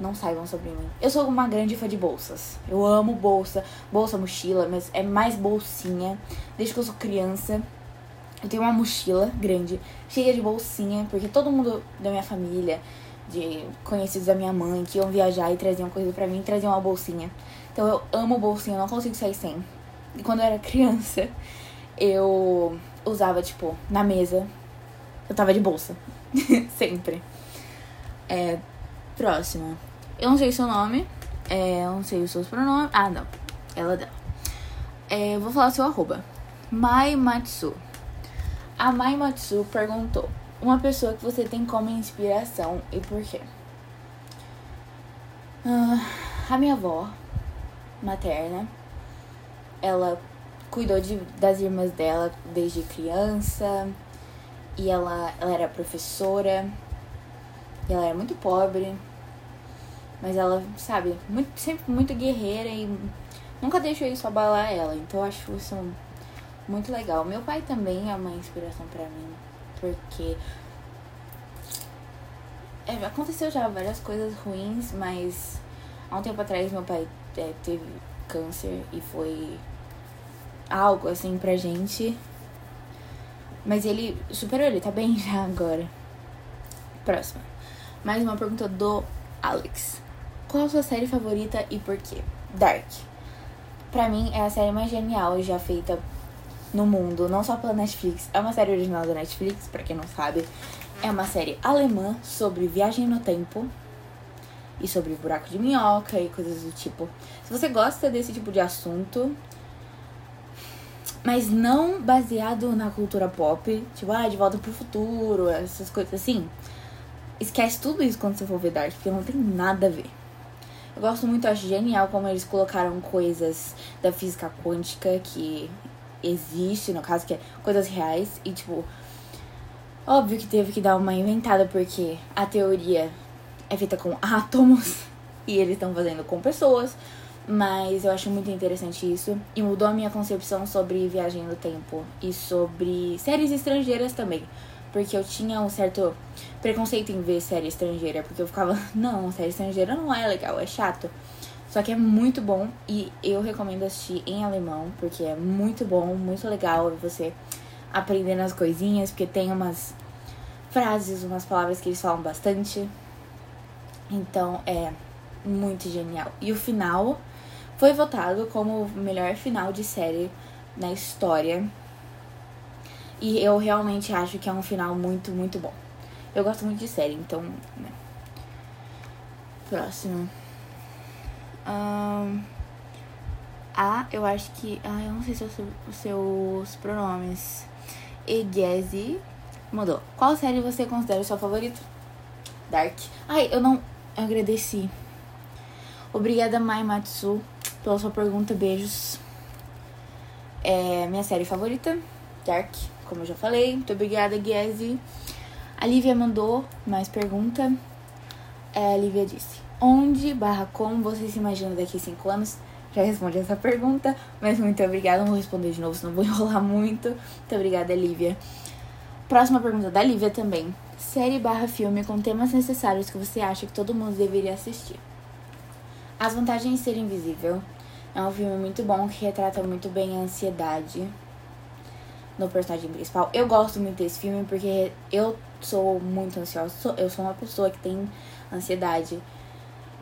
não 0.00 0.14
saibam 0.14 0.46
sobre 0.46 0.70
mim. 0.70 0.88
Eu 1.00 1.10
sou 1.10 1.26
uma 1.26 1.46
grande 1.46 1.76
fã 1.76 1.86
de 1.86 1.96
bolsas. 1.96 2.58
Eu 2.68 2.84
amo 2.84 3.14
bolsa, 3.14 3.62
bolsa, 3.92 4.16
mochila, 4.16 4.66
mas 4.68 4.90
é 4.94 5.02
mais 5.02 5.36
bolsinha. 5.36 6.18
Desde 6.56 6.72
que 6.72 6.80
eu 6.80 6.84
sou 6.84 6.94
criança, 6.94 7.62
eu 8.42 8.48
tenho 8.48 8.62
uma 8.62 8.72
mochila 8.72 9.30
grande, 9.38 9.78
cheia 10.08 10.32
de 10.32 10.40
bolsinha, 10.40 11.06
porque 11.10 11.28
todo 11.28 11.50
mundo 11.52 11.82
da 11.98 12.10
minha 12.10 12.22
família, 12.22 12.80
de 13.28 13.64
conhecidos 13.84 14.26
da 14.26 14.34
minha 14.34 14.52
mãe, 14.52 14.82
que 14.84 14.98
iam 14.98 15.10
viajar 15.10 15.52
e 15.52 15.56
traziam 15.56 15.90
coisa 15.90 16.10
para 16.12 16.26
mim, 16.26 16.42
traziam 16.42 16.72
uma 16.72 16.80
bolsinha. 16.80 17.30
Então 17.72 17.86
eu 17.86 18.02
amo 18.12 18.38
bolsinha, 18.38 18.76
eu 18.76 18.80
não 18.80 18.88
consigo 18.88 19.14
sair 19.14 19.34
sem. 19.34 19.62
E 20.16 20.22
quando 20.22 20.40
eu 20.40 20.46
era 20.46 20.58
criança, 20.58 21.28
eu 21.98 22.78
usava, 23.04 23.42
tipo, 23.42 23.76
na 23.90 24.02
mesa, 24.02 24.46
eu 25.28 25.34
tava 25.34 25.52
de 25.52 25.60
bolsa. 25.60 25.94
Sempre. 26.76 27.22
É, 28.28 28.58
próxima. 29.16 29.76
Eu 30.18 30.30
não 30.30 30.38
sei 30.38 30.50
o 30.50 30.52
seu 30.52 30.66
nome, 30.66 31.06
é, 31.48 31.84
eu 31.84 31.92
não 31.92 32.04
sei 32.04 32.22
os 32.22 32.30
seus 32.30 32.46
pronomes. 32.46 32.90
Ah, 32.92 33.10
não. 33.10 33.26
Ela 33.74 33.96
dela. 33.96 34.12
É, 35.08 35.38
vou 35.38 35.50
falar 35.50 35.70
seu 35.70 35.84
arroba. 35.84 36.24
Mai 36.70 37.16
Matsu. 37.16 37.74
A 38.78 38.92
Mai 38.92 39.16
Matsu 39.16 39.66
perguntou: 39.72 40.28
Uma 40.62 40.78
pessoa 40.78 41.14
que 41.14 41.24
você 41.24 41.44
tem 41.44 41.66
como 41.66 41.90
inspiração 41.90 42.80
e 42.92 43.00
por 43.00 43.22
quê? 43.22 43.40
Uh, 45.64 46.00
a 46.48 46.56
minha 46.56 46.74
avó 46.74 47.08
materna, 48.02 48.66
ela 49.82 50.20
cuidou 50.70 51.00
de, 51.00 51.16
das 51.38 51.60
irmãs 51.60 51.90
dela 51.92 52.32
desde 52.54 52.82
criança 52.82 53.88
e 54.80 54.88
ela, 54.88 55.30
ela 55.38 55.52
era 55.52 55.68
professora 55.68 56.66
e 57.86 57.92
ela 57.92 58.06
era 58.06 58.14
muito 58.14 58.34
pobre, 58.36 58.96
mas 60.22 60.38
ela, 60.38 60.62
sabe, 60.78 61.14
muito, 61.28 61.50
sempre 61.60 61.92
muito 61.92 62.14
guerreira 62.14 62.70
e 62.70 62.88
nunca 63.60 63.78
deixou 63.78 64.08
isso 64.08 64.26
abalar 64.26 64.72
ela. 64.72 64.94
Então 64.94 65.20
eu 65.20 65.26
acho 65.26 65.52
isso 65.52 65.76
muito 66.66 66.90
legal. 66.90 67.26
Meu 67.26 67.42
pai 67.42 67.60
também 67.60 68.10
é 68.10 68.14
uma 68.14 68.30
inspiração 68.30 68.86
para 68.86 69.04
mim, 69.04 69.34
porque 69.78 70.34
é, 72.86 73.04
aconteceu 73.04 73.50
já 73.50 73.68
várias 73.68 74.00
coisas 74.00 74.34
ruins, 74.38 74.92
mas 74.92 75.60
há 76.10 76.16
um 76.16 76.22
tempo 76.22 76.40
atrás 76.40 76.72
meu 76.72 76.82
pai 76.82 77.06
é, 77.36 77.52
teve 77.62 77.84
câncer 78.26 78.82
e 78.94 79.00
foi 79.02 79.58
algo 80.70 81.06
assim 81.06 81.36
pra 81.36 81.54
gente. 81.54 82.16
Mas 83.70 83.84
ele 83.84 84.20
superou, 84.32 84.66
ele 84.66 84.80
tá 84.80 84.90
bem 84.90 85.14
já 85.16 85.44
agora. 85.44 85.86
Próxima. 87.04 87.40
Mais 88.02 88.20
uma 88.20 88.36
pergunta 88.36 88.66
do 88.66 89.04
Alex. 89.40 90.02
Qual 90.48 90.64
a 90.64 90.68
sua 90.68 90.82
série 90.82 91.06
favorita 91.06 91.64
e 91.70 91.78
por 91.78 91.96
quê? 91.96 92.16
Dark. 92.52 92.84
Pra 93.92 94.08
mim 94.08 94.28
é 94.34 94.40
a 94.40 94.50
série 94.50 94.72
mais 94.72 94.90
genial 94.90 95.40
já 95.40 95.56
feita 95.56 96.00
no 96.74 96.84
mundo, 96.84 97.28
não 97.28 97.44
só 97.44 97.54
pela 97.58 97.72
Netflix. 97.72 98.28
É 98.34 98.40
uma 98.40 98.52
série 98.52 98.72
original 98.72 99.06
da 99.06 99.14
Netflix, 99.14 99.68
para 99.68 99.84
quem 99.84 99.94
não 99.94 100.08
sabe. 100.16 100.44
É 101.00 101.08
uma 101.08 101.24
série 101.24 101.56
alemã 101.62 102.16
sobre 102.24 102.66
viagem 102.66 103.06
no 103.06 103.20
tempo 103.20 103.68
e 104.80 104.88
sobre 104.88 105.14
buraco 105.14 105.48
de 105.48 105.60
minhoca 105.60 106.18
e 106.18 106.28
coisas 106.28 106.64
do 106.64 106.72
tipo. 106.72 107.08
Se 107.44 107.52
você 107.52 107.68
gosta 107.68 108.10
desse 108.10 108.32
tipo 108.32 108.50
de 108.50 108.58
assunto, 108.58 109.32
mas 111.22 111.48
não 111.48 112.00
baseado 112.00 112.74
na 112.74 112.90
cultura 112.90 113.28
pop, 113.28 113.84
tipo, 113.94 114.12
ah, 114.12 114.28
de 114.28 114.36
volta 114.36 114.58
pro 114.58 114.72
futuro, 114.72 115.48
essas 115.48 115.90
coisas 115.90 116.14
assim. 116.14 116.48
Esquece 117.38 117.80
tudo 117.80 118.02
isso 118.02 118.18
quando 118.18 118.36
você 118.36 118.46
for 118.46 118.58
ver 118.58 118.70
Dark, 118.70 118.92
porque 118.92 119.10
não 119.10 119.22
tem 119.22 119.36
nada 119.36 119.86
a 119.86 119.90
ver. 119.90 120.06
Eu 120.94 121.02
gosto 121.02 121.26
muito, 121.26 121.46
acho 121.46 121.66
genial 121.66 122.08
como 122.08 122.28
eles 122.28 122.44
colocaram 122.44 123.00
coisas 123.00 123.74
da 124.02 124.12
física 124.12 124.52
quântica 124.62 125.20
que 125.22 125.70
existe, 126.22 126.92
no 126.92 127.00
caso, 127.00 127.26
que 127.26 127.34
é 127.34 127.40
coisas 127.62 127.88
reais. 127.88 128.40
E, 128.44 128.52
tipo, 128.52 128.84
óbvio 130.06 130.38
que 130.38 130.46
teve 130.46 130.72
que 130.72 130.80
dar 130.80 130.96
uma 130.96 131.14
inventada, 131.14 131.66
porque 131.66 132.18
a 132.34 132.44
teoria 132.44 133.10
é 133.68 133.76
feita 133.76 133.96
com 133.96 134.16
átomos 134.20 135.04
e 135.46 135.58
eles 135.58 135.74
estão 135.74 135.94
fazendo 135.94 136.24
com 136.24 136.40
pessoas. 136.40 136.96
Mas 137.48 138.04
eu 138.04 138.12
acho 138.12 138.30
muito 138.30 138.50
interessante 138.50 139.10
isso. 139.10 139.38
E 139.56 139.62
mudou 139.62 139.88
a 139.88 139.92
minha 139.92 140.10
concepção 140.10 140.66
sobre 140.66 141.08
viagem 141.08 141.42
no 141.42 141.56
tempo 141.56 142.04
e 142.22 142.32
sobre 142.32 143.18
séries 143.18 143.50
estrangeiras 143.50 144.12
também. 144.12 144.42
Porque 144.92 145.16
eu 145.16 145.24
tinha 145.24 145.60
um 145.60 145.68
certo 145.68 146.14
preconceito 146.60 147.10
em 147.12 147.22
ver 147.22 147.40
série 147.40 147.68
estrangeira. 147.68 148.22
Porque 148.22 148.40
eu 148.42 148.46
ficava, 148.46 148.78
não, 148.94 149.30
série 149.32 149.50
estrangeira 149.50 149.94
não 149.94 150.14
é 150.14 150.26
legal, 150.26 150.58
é 150.60 150.66
chato. 150.66 151.10
Só 151.70 151.82
que 151.82 151.92
é 151.92 151.96
muito 151.96 152.42
bom 152.42 152.68
e 152.88 153.12
eu 153.22 153.40
recomendo 153.40 153.84
assistir 153.84 154.24
em 154.26 154.44
alemão, 154.44 154.90
porque 154.98 155.22
é 155.22 155.36
muito 155.36 155.84
bom, 155.84 156.16
muito 156.16 156.48
legal 156.48 156.90
você 157.00 157.32
aprendendo 157.92 158.40
as 158.40 158.52
coisinhas, 158.52 159.10
porque 159.10 159.24
tem 159.24 159.52
umas 159.52 159.94
frases, 160.72 161.22
umas 161.22 161.44
palavras 161.44 161.80
que 161.80 161.88
eles 161.88 162.00
falam 162.00 162.22
bastante. 162.22 162.88
Então 164.10 164.60
é 164.66 164.92
muito 165.44 165.88
genial. 165.88 166.32
E 166.40 166.50
o 166.50 166.56
final 166.56 167.20
foi 167.80 167.94
votado 167.94 168.46
como 168.52 168.82
o 168.82 168.88
melhor 168.90 169.34
final 169.34 169.72
de 169.72 169.82
série 169.82 170.30
na 170.76 170.92
história. 170.92 171.66
E 173.18 173.42
eu 173.42 173.56
realmente 173.56 174.12
acho 174.12 174.38
que 174.38 174.50
é 174.50 174.52
um 174.52 174.62
final 174.62 174.94
muito, 174.94 175.30
muito 175.30 175.58
bom. 175.58 175.72
Eu 176.34 176.44
gosto 176.44 176.66
muito 176.66 176.78
de 176.78 176.86
série, 176.86 177.14
então. 177.14 177.40
Né. 177.40 177.88
Próximo. 179.70 180.28
Um, 181.66 182.42
a, 183.74 184.06
eu 184.12 184.26
acho 184.26 184.50
que. 184.52 184.78
Ah, 184.84 185.02
eu 185.02 185.12
não 185.12 185.22
sei 185.22 185.34
se 185.34 185.44
eu 185.44 185.66
os 185.88 185.96
seus 185.96 186.76
pronomes. 186.76 187.64
Egezi 188.26 189.18
mandou. 189.72 190.02
Qual 190.18 190.36
série 190.36 190.60
você 190.60 190.84
considera 190.84 191.20
o 191.20 191.24
seu 191.24 191.38
favorito? 191.38 191.80
Dark. 192.70 192.98
Ai, 193.26 193.48
eu 193.50 193.58
não 193.58 193.80
eu 194.18 194.24
agradeci. 194.24 194.90
Obrigada, 196.12 196.60
Mai 196.60 196.82
Matsu, 196.82 197.40
pela 197.82 197.98
sua 197.98 198.10
pergunta. 198.10 198.54
Beijos. 198.54 199.18
É 200.62 201.06
minha 201.06 201.22
série 201.22 201.44
favorita, 201.44 201.98
Dark, 202.44 202.74
como 203.06 203.22
eu 203.22 203.26
já 203.26 203.34
falei. 203.34 203.74
Muito 203.74 203.92
obrigada, 203.92 204.38
Gezi. 204.42 204.98
A 205.78 205.86
Lívia 205.86 206.14
mandou 206.14 206.64
mais 206.86 207.08
pergunta. 207.08 207.72
É, 208.74 208.94
a 208.94 208.96
Lívia 208.98 209.24
disse: 209.24 209.60
Onde 209.80 210.34
barra 210.34 210.68
como 210.72 211.02
você 211.02 211.28
se 211.28 211.38
imagina 211.38 211.74
daqui 211.74 211.96
a 211.96 212.00
cinco 212.00 212.28
anos? 212.28 212.58
já 212.94 213.02
respondi 213.02 213.38
essa 213.38 213.56
pergunta, 213.56 214.16
mas 214.40 214.58
muito 214.58 214.82
obrigada. 214.82 215.18
Não 215.20 215.28
vou 215.28 215.36
responder 215.36 215.70
de 215.70 215.80
novo, 215.80 215.94
senão 215.94 216.12
vou 216.12 216.24
enrolar 216.24 216.62
muito. 216.62 217.08
Muito 217.08 217.54
obrigada, 217.54 217.94
Lívia. 217.94 218.36
Próxima 219.28 219.60
pergunta 219.60 219.90
da 219.90 220.02
Lívia 220.02 220.30
também. 220.30 220.74
Série 220.98 221.38
barra 221.38 221.68
filme 221.68 222.04
com 222.04 222.20
temas 222.20 222.52
necessários 222.52 223.08
que 223.08 223.16
você 223.16 223.40
acha 223.40 223.66
que 223.66 223.72
todo 223.72 223.94
mundo 223.94 224.16
deveria 224.16 224.54
assistir. 224.54 224.96
As 226.20 226.34
Vantagens 226.34 226.80
de 226.80 226.84
Ser 226.84 226.98
Invisível 226.98 227.62
é 228.14 228.20
um 228.20 228.30
filme 228.30 228.54
muito 228.58 228.82
bom 228.82 229.08
que 229.08 229.24
retrata 229.24 229.62
muito 229.62 229.88
bem 229.88 230.18
a 230.18 230.20
ansiedade 230.20 231.08
no 232.38 232.46
personagem 232.46 232.90
principal. 232.90 233.30
Eu 233.32 233.46
gosto 233.46 233.80
muito 233.80 233.96
desse 233.96 234.20
filme 234.20 234.44
porque 234.44 234.92
eu 235.10 235.34
sou 235.62 235.98
muito 235.98 236.38
ansiosa. 236.38 236.94
Eu 236.98 237.08
sou 237.08 237.24
uma 237.24 237.32
pessoa 237.32 237.70
que 237.70 237.78
tem 237.78 238.06
ansiedade 238.52 239.18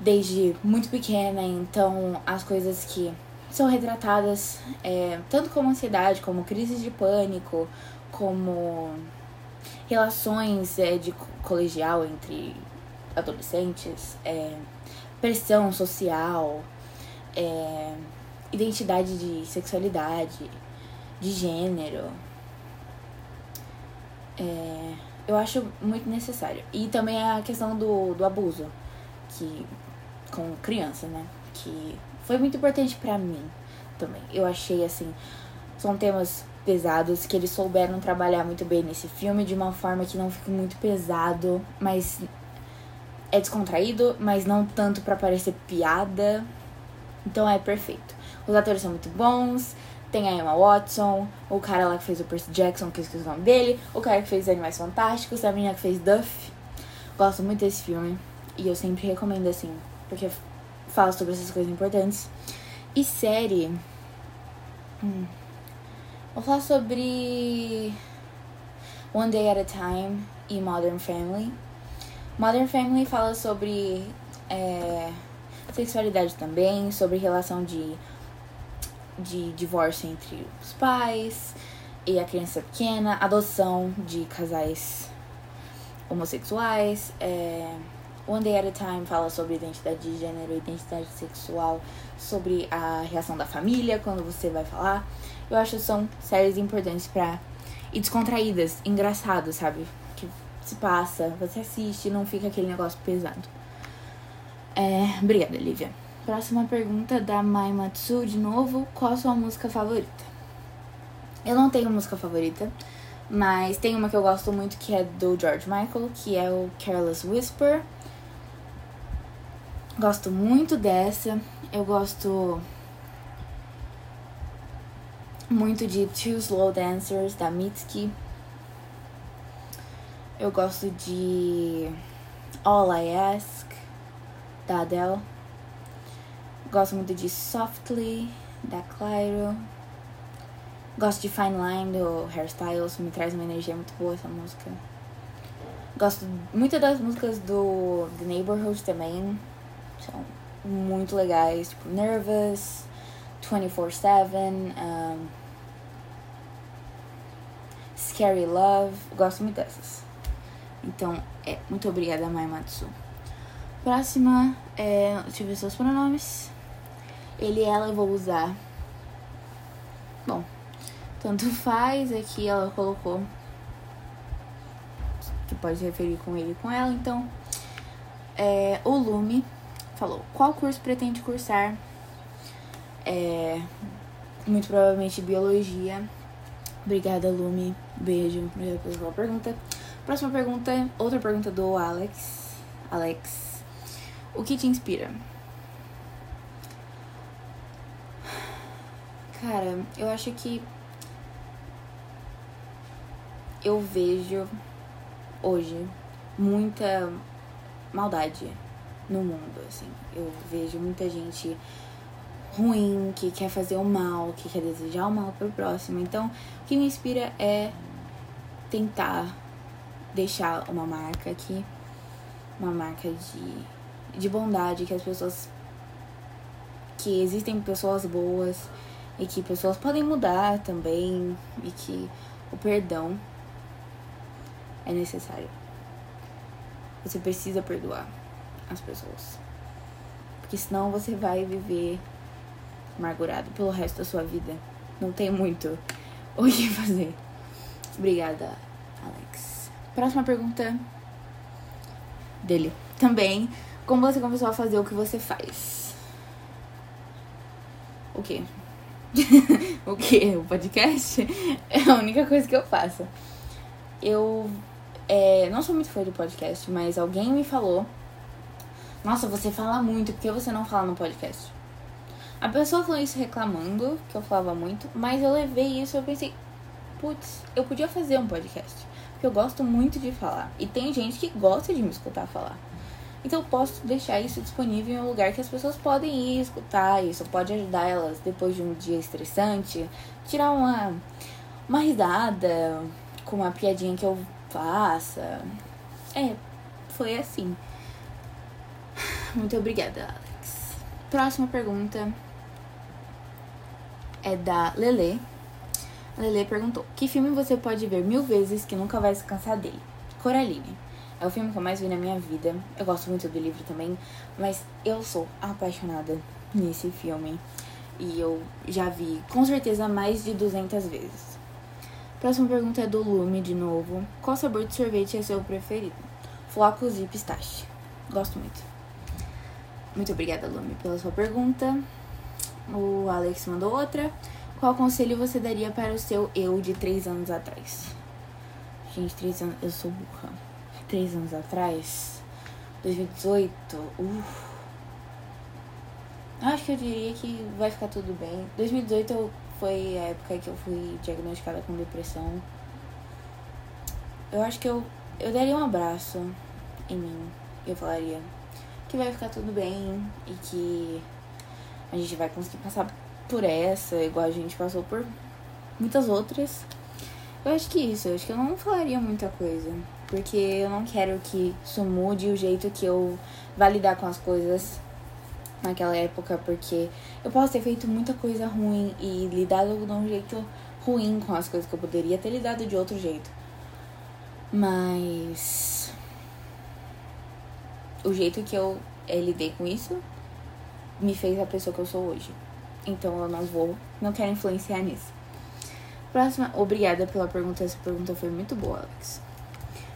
desde 0.01 0.57
muito 0.65 0.89
pequena, 0.89 1.41
então 1.41 2.21
as 2.27 2.43
coisas 2.43 2.85
que 2.87 3.15
são 3.49 3.69
retratadas, 3.69 4.59
é, 4.83 5.21
tanto 5.31 5.51
como 5.51 5.71
ansiedade, 5.71 6.21
como 6.21 6.43
crises 6.43 6.83
de 6.83 6.91
pânico, 6.91 7.69
como 8.11 8.91
relações 9.89 10.81
é, 10.81 10.99
de 10.99 11.13
colegial 11.45 12.05
entre 12.05 12.57
adolescentes, 13.15 14.17
é, 14.25 14.57
pressão 15.21 15.73
social, 15.73 16.61
é, 17.37 17.95
identidade 18.53 19.17
de 19.19 19.47
sexualidade, 19.47 20.51
de 21.21 21.31
gênero. 21.31 22.05
É, 24.39 24.95
eu 25.27 25.37
acho 25.37 25.67
muito 25.83 26.09
necessário. 26.09 26.63
E 26.73 26.89
também 26.89 27.23
a 27.23 27.43
questão 27.43 27.77
do, 27.77 28.15
do 28.15 28.25
abuso, 28.25 28.67
que 29.31 29.67
com 30.31 30.55
criança, 30.63 31.07
né? 31.07 31.27
Que 31.55 31.99
foi 32.25 32.39
muito 32.39 32.57
importante 32.57 32.97
para 32.97 33.19
mim 33.19 33.43
também. 33.99 34.23
Eu 34.33 34.47
achei 34.47 34.85
assim, 34.85 35.13
são 35.77 35.97
temas 35.97 36.45
pesados 36.65 37.27
que 37.27 37.35
eles 37.37 37.51
souberam 37.51 37.99
trabalhar 37.99 38.45
muito 38.45 38.65
bem 38.65 38.83
nesse 38.83 39.09
filme 39.09 39.45
de 39.45 39.55
uma 39.55 39.73
forma 39.73 40.05
que 40.05 40.19
não 40.19 40.31
fica 40.31 40.51
muito 40.51 40.77
pesado, 40.77 41.61
mas 41.81 42.21
é 43.31 43.41
descontraído, 43.41 44.17
mas 44.19 44.45
não 44.45 44.65
tanto 44.65 45.01
para 45.03 45.17
parecer 45.17 45.55
piada. 45.67 46.45
Então 47.27 47.49
é 47.49 47.59
perfeito. 47.59 48.15
Os 48.47 48.55
atores 48.55 48.83
são 48.83 48.91
muito 48.91 49.09
bons. 49.11 49.75
Tem 50.11 50.27
a 50.27 50.33
Emma 50.33 50.57
Watson, 50.57 51.29
o 51.51 51.61
cara 51.61 51.87
lá 51.87 51.99
que 51.99 52.05
fez 52.05 52.19
o 52.19 52.25
Percy 52.25 52.51
Jackson, 52.51 52.91
que 52.91 53.01
eu 53.01 53.05
esqueci 53.05 53.23
o 53.23 53.29
nome 53.29 53.43
dele, 53.43 53.79
o 53.93 54.01
cara 54.01 54.23
que 54.23 54.29
fez 54.29 54.49
Animais 54.49 54.79
Fantásticos, 54.79 55.45
a 55.45 55.53
menina 55.53 55.75
que 55.75 55.81
fez 55.81 55.99
Duff. 55.99 56.51
Gosto 57.19 57.43
muito 57.43 57.61
desse 57.61 57.83
filme. 57.83 58.19
E 58.57 58.67
eu 58.67 58.75
sempre 58.75 59.07
recomendo 59.07 59.47
assim, 59.47 59.71
porque 60.09 60.31
fala 60.89 61.13
sobre 61.13 61.35
essas 61.35 61.51
coisas 61.51 61.71
importantes. 61.71 62.29
E 62.97 63.05
série. 63.05 63.71
Hum, 65.05 65.27
vou 66.35 66.43
falar 66.43 66.63
sobre 66.63 67.93
One 69.13 69.31
Day 69.31 69.51
at 69.51 69.59
a 69.59 69.65
Time 69.65 70.21
e 70.49 70.61
Modern 70.61 70.99
Family. 70.99 71.53
Modern 72.39 72.69
Family 72.69 73.05
fala 73.05 73.35
sobre 73.35 74.07
é, 74.49 75.13
sexualidade 75.73 76.37
também, 76.37 76.93
sobre 76.93 77.17
relação 77.17 77.65
de, 77.65 77.97
de 79.19 79.51
divórcio 79.55 80.09
entre 80.09 80.47
os 80.63 80.73
pais 80.75 81.53
e 82.07 82.17
a 82.17 82.25
criança 82.25 82.61
pequena, 82.61 83.19
adoção 83.21 83.93
de 84.07 84.25
casais 84.27 85.11
homossexuais. 86.09 87.13
É, 87.19 87.75
One 88.25 88.45
Day 88.45 88.57
at 88.57 88.67
a 88.67 88.71
Time 88.71 89.05
fala 89.05 89.29
sobre 89.31 89.57
identidade 89.57 89.99
de 89.99 90.17
gênero, 90.17 90.57
identidade 90.57 91.09
sexual, 91.09 91.81
sobre 92.17 92.69
a 92.71 93.03
reação 93.11 93.37
da 93.37 93.47
família 93.47 93.99
quando 93.99 94.23
você 94.23 94.49
vai 94.49 94.65
falar. 94.65 95.05
Eu 95.51 95.57
acho 95.57 95.75
que 95.75 95.83
são 95.83 96.09
séries 96.21 96.57
importantes 96.57 97.09
pra. 97.09 97.41
e 97.93 97.99
descontraídas, 97.99 98.77
engraçadas, 98.85 99.57
sabe? 99.57 99.85
Se 100.69 100.75
passa, 100.75 101.35
você 101.41 101.61
assiste 101.61 102.11
não 102.11 102.27
fica 102.27 102.49
aquele 102.49 102.67
negócio 102.67 102.99
pesado. 103.03 103.49
É, 104.77 105.19
obrigada, 105.23 105.57
Lívia. 105.57 105.91
Próxima 106.27 106.67
pergunta 106.67 107.19
da 107.19 107.43
Mai 107.43 107.73
Matsu, 107.73 108.27
de 108.27 108.37
novo. 108.37 108.87
Qual 108.95 109.15
a 109.15 109.17
sua 109.17 109.35
música 109.35 109.71
favorita? 109.71 110.25
Eu 111.43 111.55
não 111.55 111.71
tenho 111.71 111.89
música 111.89 112.19
favorita, 112.19 112.71
mas 113.31 113.79
tem 113.79 113.97
uma 113.97 114.11
que 114.11 114.17
eu 114.17 114.21
gosto 114.21 114.53
muito 114.53 114.77
que 114.77 114.95
é 114.95 115.05
do 115.05 115.41
George 115.41 115.67
Michael, 115.67 116.11
que 116.15 116.37
é 116.37 116.51
o 116.51 116.71
Careless 116.79 117.27
Whisper. 117.27 117.81
Gosto 119.99 120.31
muito 120.31 120.77
dessa. 120.77 121.41
Eu 121.73 121.83
gosto 121.83 122.61
muito 125.49 125.87
de 125.87 126.05
Two 126.09 126.37
Slow 126.37 126.73
Dancers 126.73 127.35
da 127.35 127.51
Mitski. 127.51 128.11
Eu 130.41 130.53
gosto 130.53 130.89
de 130.91 131.91
All 132.63 132.95
I 132.95 133.35
Ask 133.35 133.67
da 134.69 134.83
Adele. 134.83 135.21
Gosto 136.71 136.95
muito 136.95 137.13
de 137.13 137.29
Softly 137.29 138.31
da 138.63 138.81
Clairo. 138.83 139.57
Gosto 140.97 141.23
de 141.23 141.29
Fine 141.29 141.57
Line 141.57 141.99
do 141.99 142.29
Hairstyles, 142.33 142.99
me 142.99 143.11
traz 143.11 143.35
uma 143.35 143.43
energia 143.43 143.75
muito 143.75 143.93
boa 143.99 144.15
essa 144.15 144.29
música. 144.29 144.71
Gosto 145.97 146.25
muito 146.55 146.79
das 146.79 147.01
músicas 147.01 147.41
do 147.41 148.09
The 148.21 148.25
Neighborhood 148.25 148.81
também. 148.85 149.37
São 149.99 150.25
muito 150.65 151.17
legais, 151.17 151.71
tipo 151.71 151.89
Nervous, 151.89 152.85
24-7, 153.43 154.29
um, 154.37 155.27
Scary 157.97 158.47
Love. 158.47 158.95
Gosto 159.17 159.43
muito 159.43 159.57
dessas. 159.57 160.07
Então, 160.85 161.23
é, 161.45 161.59
muito 161.69 161.89
obrigada, 161.89 162.27
Maimatsu. 162.29 162.89
Próxima, 163.83 164.57
é, 164.77 165.21
deixa 165.25 165.43
eu 165.43 165.47
ver 165.47 165.57
seus 165.57 165.75
pronomes. 165.75 166.51
Ele 167.39 167.63
ela 167.63 167.89
eu 167.89 167.95
vou 167.95 168.11
usar. 168.11 168.55
Bom, 170.27 170.45
tanto 171.21 171.47
faz. 171.51 172.13
Aqui 172.13 172.49
ela 172.49 172.71
colocou 172.71 173.23
que 175.49 175.55
pode 175.55 175.83
referir 175.83 176.19
com 176.25 176.37
ele 176.37 176.53
e 176.53 176.55
com 176.57 176.71
ela. 176.71 176.93
Então, 176.93 177.29
é, 178.37 178.81
o 178.85 178.97
Lume 178.97 179.45
falou: 179.97 180.23
Qual 180.35 180.53
curso 180.53 180.81
pretende 180.81 181.23
cursar? 181.23 181.75
É, 183.05 183.61
muito 184.47 184.69
provavelmente 184.69 185.21
biologia. 185.23 186.03
Obrigada, 186.85 187.29
Lume. 187.31 187.75
Beijo. 187.97 188.51
Obrigada 188.55 188.79
pela 188.81 188.99
sua 188.99 189.13
pergunta. 189.13 189.55
Próxima 190.09 190.31
pergunta, 190.31 190.89
outra 190.99 191.19
pergunta 191.19 191.51
do 191.51 191.77
Alex. 191.77 192.57
Alex, 192.91 193.63
o 194.35 194.43
que 194.43 194.57
te 194.57 194.67
inspira? 194.67 195.11
Cara, 199.39 199.85
eu 199.99 200.09
acho 200.09 200.33
que 200.33 200.63
eu 203.63 203.83
vejo 203.83 204.49
hoje 205.43 205.87
muita 206.39 207.13
maldade 207.93 208.51
no 209.11 209.23
mundo, 209.23 209.63
assim. 209.69 209.93
Eu 210.17 210.33
vejo 210.51 210.79
muita 210.79 211.11
gente 211.11 211.55
ruim, 212.57 213.13
que 213.15 213.31
quer 213.31 213.51
fazer 213.51 213.77
o 213.77 213.85
mal, 213.85 214.33
que 214.35 214.49
quer 214.49 214.63
desejar 214.63 215.07
o 215.07 215.11
mal 215.11 215.35
pro 215.37 215.51
próximo. 215.51 216.01
Então, 216.01 216.29
o 216.63 216.65
que 216.67 216.79
me 216.79 216.87
inspira 216.87 217.31
é 217.39 217.71
tentar 218.71 219.47
deixar 220.19 220.69
uma 220.69 220.85
marca 220.85 221.31
aqui, 221.31 221.65
uma 222.59 222.73
marca 222.73 223.09
de, 223.09 224.19
de 224.19 224.29
bondade, 224.29 224.85
que 224.85 224.93
as 224.93 225.03
pessoas. 225.03 225.49
que 226.97 227.23
existem 227.23 227.61
pessoas 227.61 228.05
boas 228.05 228.69
e 229.17 229.27
que 229.27 229.41
pessoas 229.43 229.77
podem 229.77 230.03
mudar 230.03 230.59
também 230.59 231.37
e 231.63 231.71
que 231.71 232.11
o 232.53 232.57
perdão 232.57 233.17
é 234.85 234.93
necessário. 234.93 235.49
Você 237.05 237.21
precisa 237.21 237.63
perdoar 237.63 238.05
as 238.69 238.81
pessoas. 238.81 239.39
Porque 240.41 240.57
senão 240.57 240.91
você 240.91 241.15
vai 241.15 241.45
viver 241.45 242.01
amargurado 242.99 243.49
pelo 243.53 243.71
resto 243.71 243.99
da 243.99 244.05
sua 244.05 244.25
vida. 244.25 244.53
Não 245.01 245.13
tem 245.13 245.31
muito 245.31 245.79
o 246.37 246.45
que 246.45 246.69
fazer. 246.71 247.15
Obrigada, 247.97 248.57
Alex. 249.05 249.48
Próxima 249.99 250.23
pergunta 250.23 250.79
dele. 252.45 252.73
Também, 253.01 253.49
como 253.85 254.07
você 254.07 254.21
começou 254.21 254.47
a 254.47 254.53
fazer 254.53 254.79
o 254.79 254.85
que 254.85 254.95
você 254.95 255.19
faz? 255.19 255.93
O 258.15 258.23
quê? 258.23 258.45
o 259.85 259.97
quê? 259.97 260.37
O 260.37 260.45
podcast? 260.45 261.27
É 261.69 261.91
a 261.91 261.97
única 261.97 262.25
coisa 262.27 262.47
que 262.47 262.55
eu 262.55 262.63
faço. 262.63 263.09
Eu 264.01 264.49
é, 265.09 265.51
não 265.51 265.61
sou 265.63 265.75
muito 265.75 265.91
fã 265.91 266.05
do 266.05 266.13
podcast, 266.13 266.71
mas 266.71 266.97
alguém 266.97 267.33
me 267.33 267.43
falou 267.43 267.85
nossa, 269.05 269.27
você 269.27 269.51
fala 269.51 269.83
muito, 269.83 270.13
por 270.13 270.21
que 270.21 270.31
você 270.31 270.53
não 270.53 270.65
fala 270.65 270.87
no 270.87 270.95
podcast? 270.95 271.53
A 272.41 272.49
pessoa 272.49 272.85
falou 272.85 273.01
isso 273.01 273.19
reclamando, 273.19 273.99
que 274.09 274.15
eu 274.15 274.23
falava 274.23 274.55
muito, 274.55 274.89
mas 274.95 275.21
eu 275.21 275.33
levei 275.33 275.83
isso 275.83 275.97
e 275.97 275.99
eu 275.99 276.05
pensei, 276.05 276.33
putz, 277.01 277.43
eu 277.57 277.65
podia 277.65 277.89
fazer 277.89 278.17
um 278.17 278.29
podcast. 278.29 278.88
Porque 279.19 279.27
eu 279.27 279.33
gosto 279.33 279.65
muito 279.65 279.99
de 279.99 280.13
falar. 280.13 280.49
E 280.61 280.67
tem 280.67 280.95
gente 280.95 281.19
que 281.19 281.29
gosta 281.37 281.75
de 281.75 281.83
me 281.83 281.91
escutar 281.91 282.25
falar. 282.29 282.57
Então 283.25 283.41
eu 283.41 283.45
posso 283.45 283.85
deixar 283.85 284.21
isso 284.21 284.41
disponível 284.41 284.95
em 284.95 285.01
um 285.01 285.09
lugar 285.09 285.33
que 285.33 285.41
as 285.41 285.49
pessoas 285.49 285.75
podem 285.75 286.37
ir 286.37 286.41
escutar. 286.41 287.05
Isso 287.05 287.25
pode 287.25 287.53
ajudar 287.53 287.89
elas 287.89 288.21
depois 288.25 288.55
de 288.55 288.63
um 288.63 288.75
dia 288.75 288.97
estressante, 288.97 289.91
tirar 290.25 290.53
uma, 290.53 290.93
uma 291.69 291.81
risada 291.81 292.81
com 293.25 293.35
uma 293.35 293.51
piadinha 293.51 293.97
que 293.97 294.07
eu 294.07 294.17
faça. 294.51 295.43
É, 296.15 296.37
foi 296.91 297.19
assim. 297.19 297.57
Muito 299.35 299.57
obrigada, 299.57 300.03
Alex. 300.03 300.77
Próxima 301.11 301.49
pergunta 301.49 302.13
é 304.23 304.37
da 304.37 304.73
Lele. 304.77 305.21
Lele 306.19 306.45
perguntou: 306.45 306.85
Que 306.97 307.07
filme 307.07 307.31
você 307.31 307.57
pode 307.57 307.87
ver 307.87 308.03
mil 308.03 308.23
vezes 308.23 308.65
que 308.65 308.75
nunca 308.75 308.99
vai 308.99 309.15
se 309.15 309.25
cansar 309.25 309.57
dele? 309.57 309.81
Coraline. 310.23 310.77
É 311.21 311.27
o 311.27 311.31
filme 311.31 311.51
que 311.51 311.59
eu 311.59 311.63
mais 311.63 311.81
vi 311.81 311.89
na 311.89 311.97
minha 311.97 312.19
vida. 312.19 312.55
Eu 312.79 312.85
gosto 312.85 313.09
muito 313.09 313.29
do 313.29 313.39
livro 313.39 313.63
também, 313.65 313.97
mas 314.39 314.63
eu 314.85 315.03
sou 315.03 315.27
apaixonada 315.41 316.19
nesse 316.55 316.91
filme. 316.91 317.39
E 317.99 318.21
eu 318.21 318.41
já 318.69 318.89
vi 318.89 319.23
com 319.29 319.45
certeza 319.45 319.89
mais 319.89 320.25
de 320.25 320.35
200 320.35 320.87
vezes. 320.87 321.39
Próxima 322.21 322.49
pergunta 322.49 322.81
é 322.81 322.87
do 322.87 323.03
Lume 323.03 323.41
de 323.41 323.55
novo. 323.55 324.05
Qual 324.23 324.37
sabor 324.37 324.65
de 324.65 324.75
sorvete 324.75 325.17
é 325.17 325.23
seu 325.23 325.41
preferido? 325.41 325.95
Flocos 326.49 326.99
e 326.99 327.05
pistache. 327.07 327.65
Gosto 328.11 328.39
muito. 328.39 328.61
Muito 329.95 330.13
obrigada, 330.13 330.47
Lume, 330.47 330.77
pela 330.83 330.99
sua 330.99 331.11
pergunta. 331.11 331.79
O 332.73 333.09
Alex 333.09 333.47
mandou 333.47 333.73
outra. 333.73 334.13
Qual 334.61 334.75
conselho 334.75 335.17
você 335.17 335.39
daria 335.39 335.71
para 335.71 335.93
o 335.93 335.99
seu 335.99 336.31
eu 336.35 336.61
de 336.61 336.75
3 336.75 337.07
anos 337.07 337.31
atrás? 337.31 337.95
Gente, 338.95 339.15
3 339.15 339.43
anos. 339.43 339.55
Eu 339.63 339.71
sou 339.71 339.91
burra 339.91 340.31
três 340.89 341.15
anos 341.15 341.35
atrás, 341.35 342.23
2018, 342.83 343.77
uff. 343.99 344.49
Acho 346.41 346.65
que 346.65 346.73
eu 346.73 346.77
diria 346.77 347.13
que 347.13 347.47
vai 347.59 347.71
ficar 347.71 347.89
tudo 347.89 348.19
bem. 348.19 348.47
2018 348.57 349.31
foi 349.61 349.99
a 349.99 350.03
época 350.05 350.39
que 350.39 350.49
eu 350.49 350.57
fui 350.57 350.99
diagnosticada 351.03 351.61
com 351.67 351.77
depressão. 351.77 352.41
Eu 354.33 354.43
acho 354.43 354.59
que 354.59 354.69
eu, 354.69 354.83
eu 355.21 355.33
daria 355.33 355.57
um 355.57 355.65
abraço 355.65 356.25
em 356.89 356.97
mim. 356.97 357.31
Eu 357.67 357.77
falaria 357.77 358.21
que 358.89 358.97
vai 358.97 359.13
ficar 359.13 359.29
tudo 359.29 359.53
bem 359.53 360.03
e 360.27 360.33
que 360.35 361.03
a 361.93 361.97
gente 361.97 362.15
vai 362.17 362.29
conseguir 362.29 362.59
passar 362.59 362.87
por 363.29 363.45
essa, 363.45 363.97
igual 363.97 364.27
a 364.27 364.31
gente 364.31 364.57
passou 364.57 364.83
por 364.83 365.05
muitas 365.79 366.09
outras. 366.09 366.65
Eu 367.45 367.55
acho 367.55 367.69
que 367.71 367.79
isso, 367.79 368.09
eu 368.09 368.15
acho 368.15 368.27
que 368.27 368.33
eu 368.33 368.37
não 368.37 368.57
falaria 368.57 368.99
muita 368.99 369.29
coisa. 369.29 369.71
Porque 370.07 370.37
eu 370.37 370.71
não 370.71 370.85
quero 370.85 371.19
que 371.23 371.55
isso 371.65 371.85
mude 371.85 372.29
o 372.29 372.37
jeito 372.37 372.71
que 372.71 372.87
eu 372.87 373.19
vá 373.57 373.69
lidar 373.69 373.97
com 373.97 374.07
as 374.07 374.17
coisas 374.17 374.81
naquela 375.63 375.95
época, 375.95 376.39
porque 376.45 376.89
eu 377.23 377.31
posso 377.31 377.53
ter 377.53 377.61
feito 377.61 377.87
muita 377.87 378.15
coisa 378.15 378.47
ruim 378.47 378.95
e 379.01 379.29
lidado 379.33 379.77
de 379.85 379.93
um 379.93 380.09
jeito 380.09 380.45
ruim 380.85 381.21
com 381.21 381.35
as 381.35 381.49
coisas 381.49 381.69
que 381.69 381.75
eu 381.75 381.79
poderia 381.79 382.17
ter 382.17 382.31
lidado 382.31 382.65
de 382.65 382.77
outro 382.77 382.99
jeito. 382.99 383.31
Mas 384.51 385.93
o 388.03 388.15
jeito 388.15 388.43
que 388.43 388.57
eu 388.57 388.79
é, 389.07 389.21
lidei 389.21 389.53
com 389.59 389.67
isso 389.67 389.99
me 391.01 391.15
fez 391.15 391.39
a 391.39 391.47
pessoa 391.47 391.75
que 391.75 391.81
eu 391.81 391.87
sou 391.87 392.07
hoje. 392.07 392.31
Então 392.89 393.19
eu 393.19 393.29
não 393.29 393.45
vou, 393.45 393.77
não 394.01 394.13
quero 394.13 394.33
influenciar 394.33 394.79
nisso. 394.79 395.13
Próxima, 396.11 396.51
obrigada 396.55 397.07
pela 397.07 397.29
pergunta. 397.29 397.63
Essa 397.63 397.77
pergunta 397.85 398.15
foi 398.15 398.31
muito 398.31 398.55
boa, 398.55 398.79
Alex. 398.79 399.21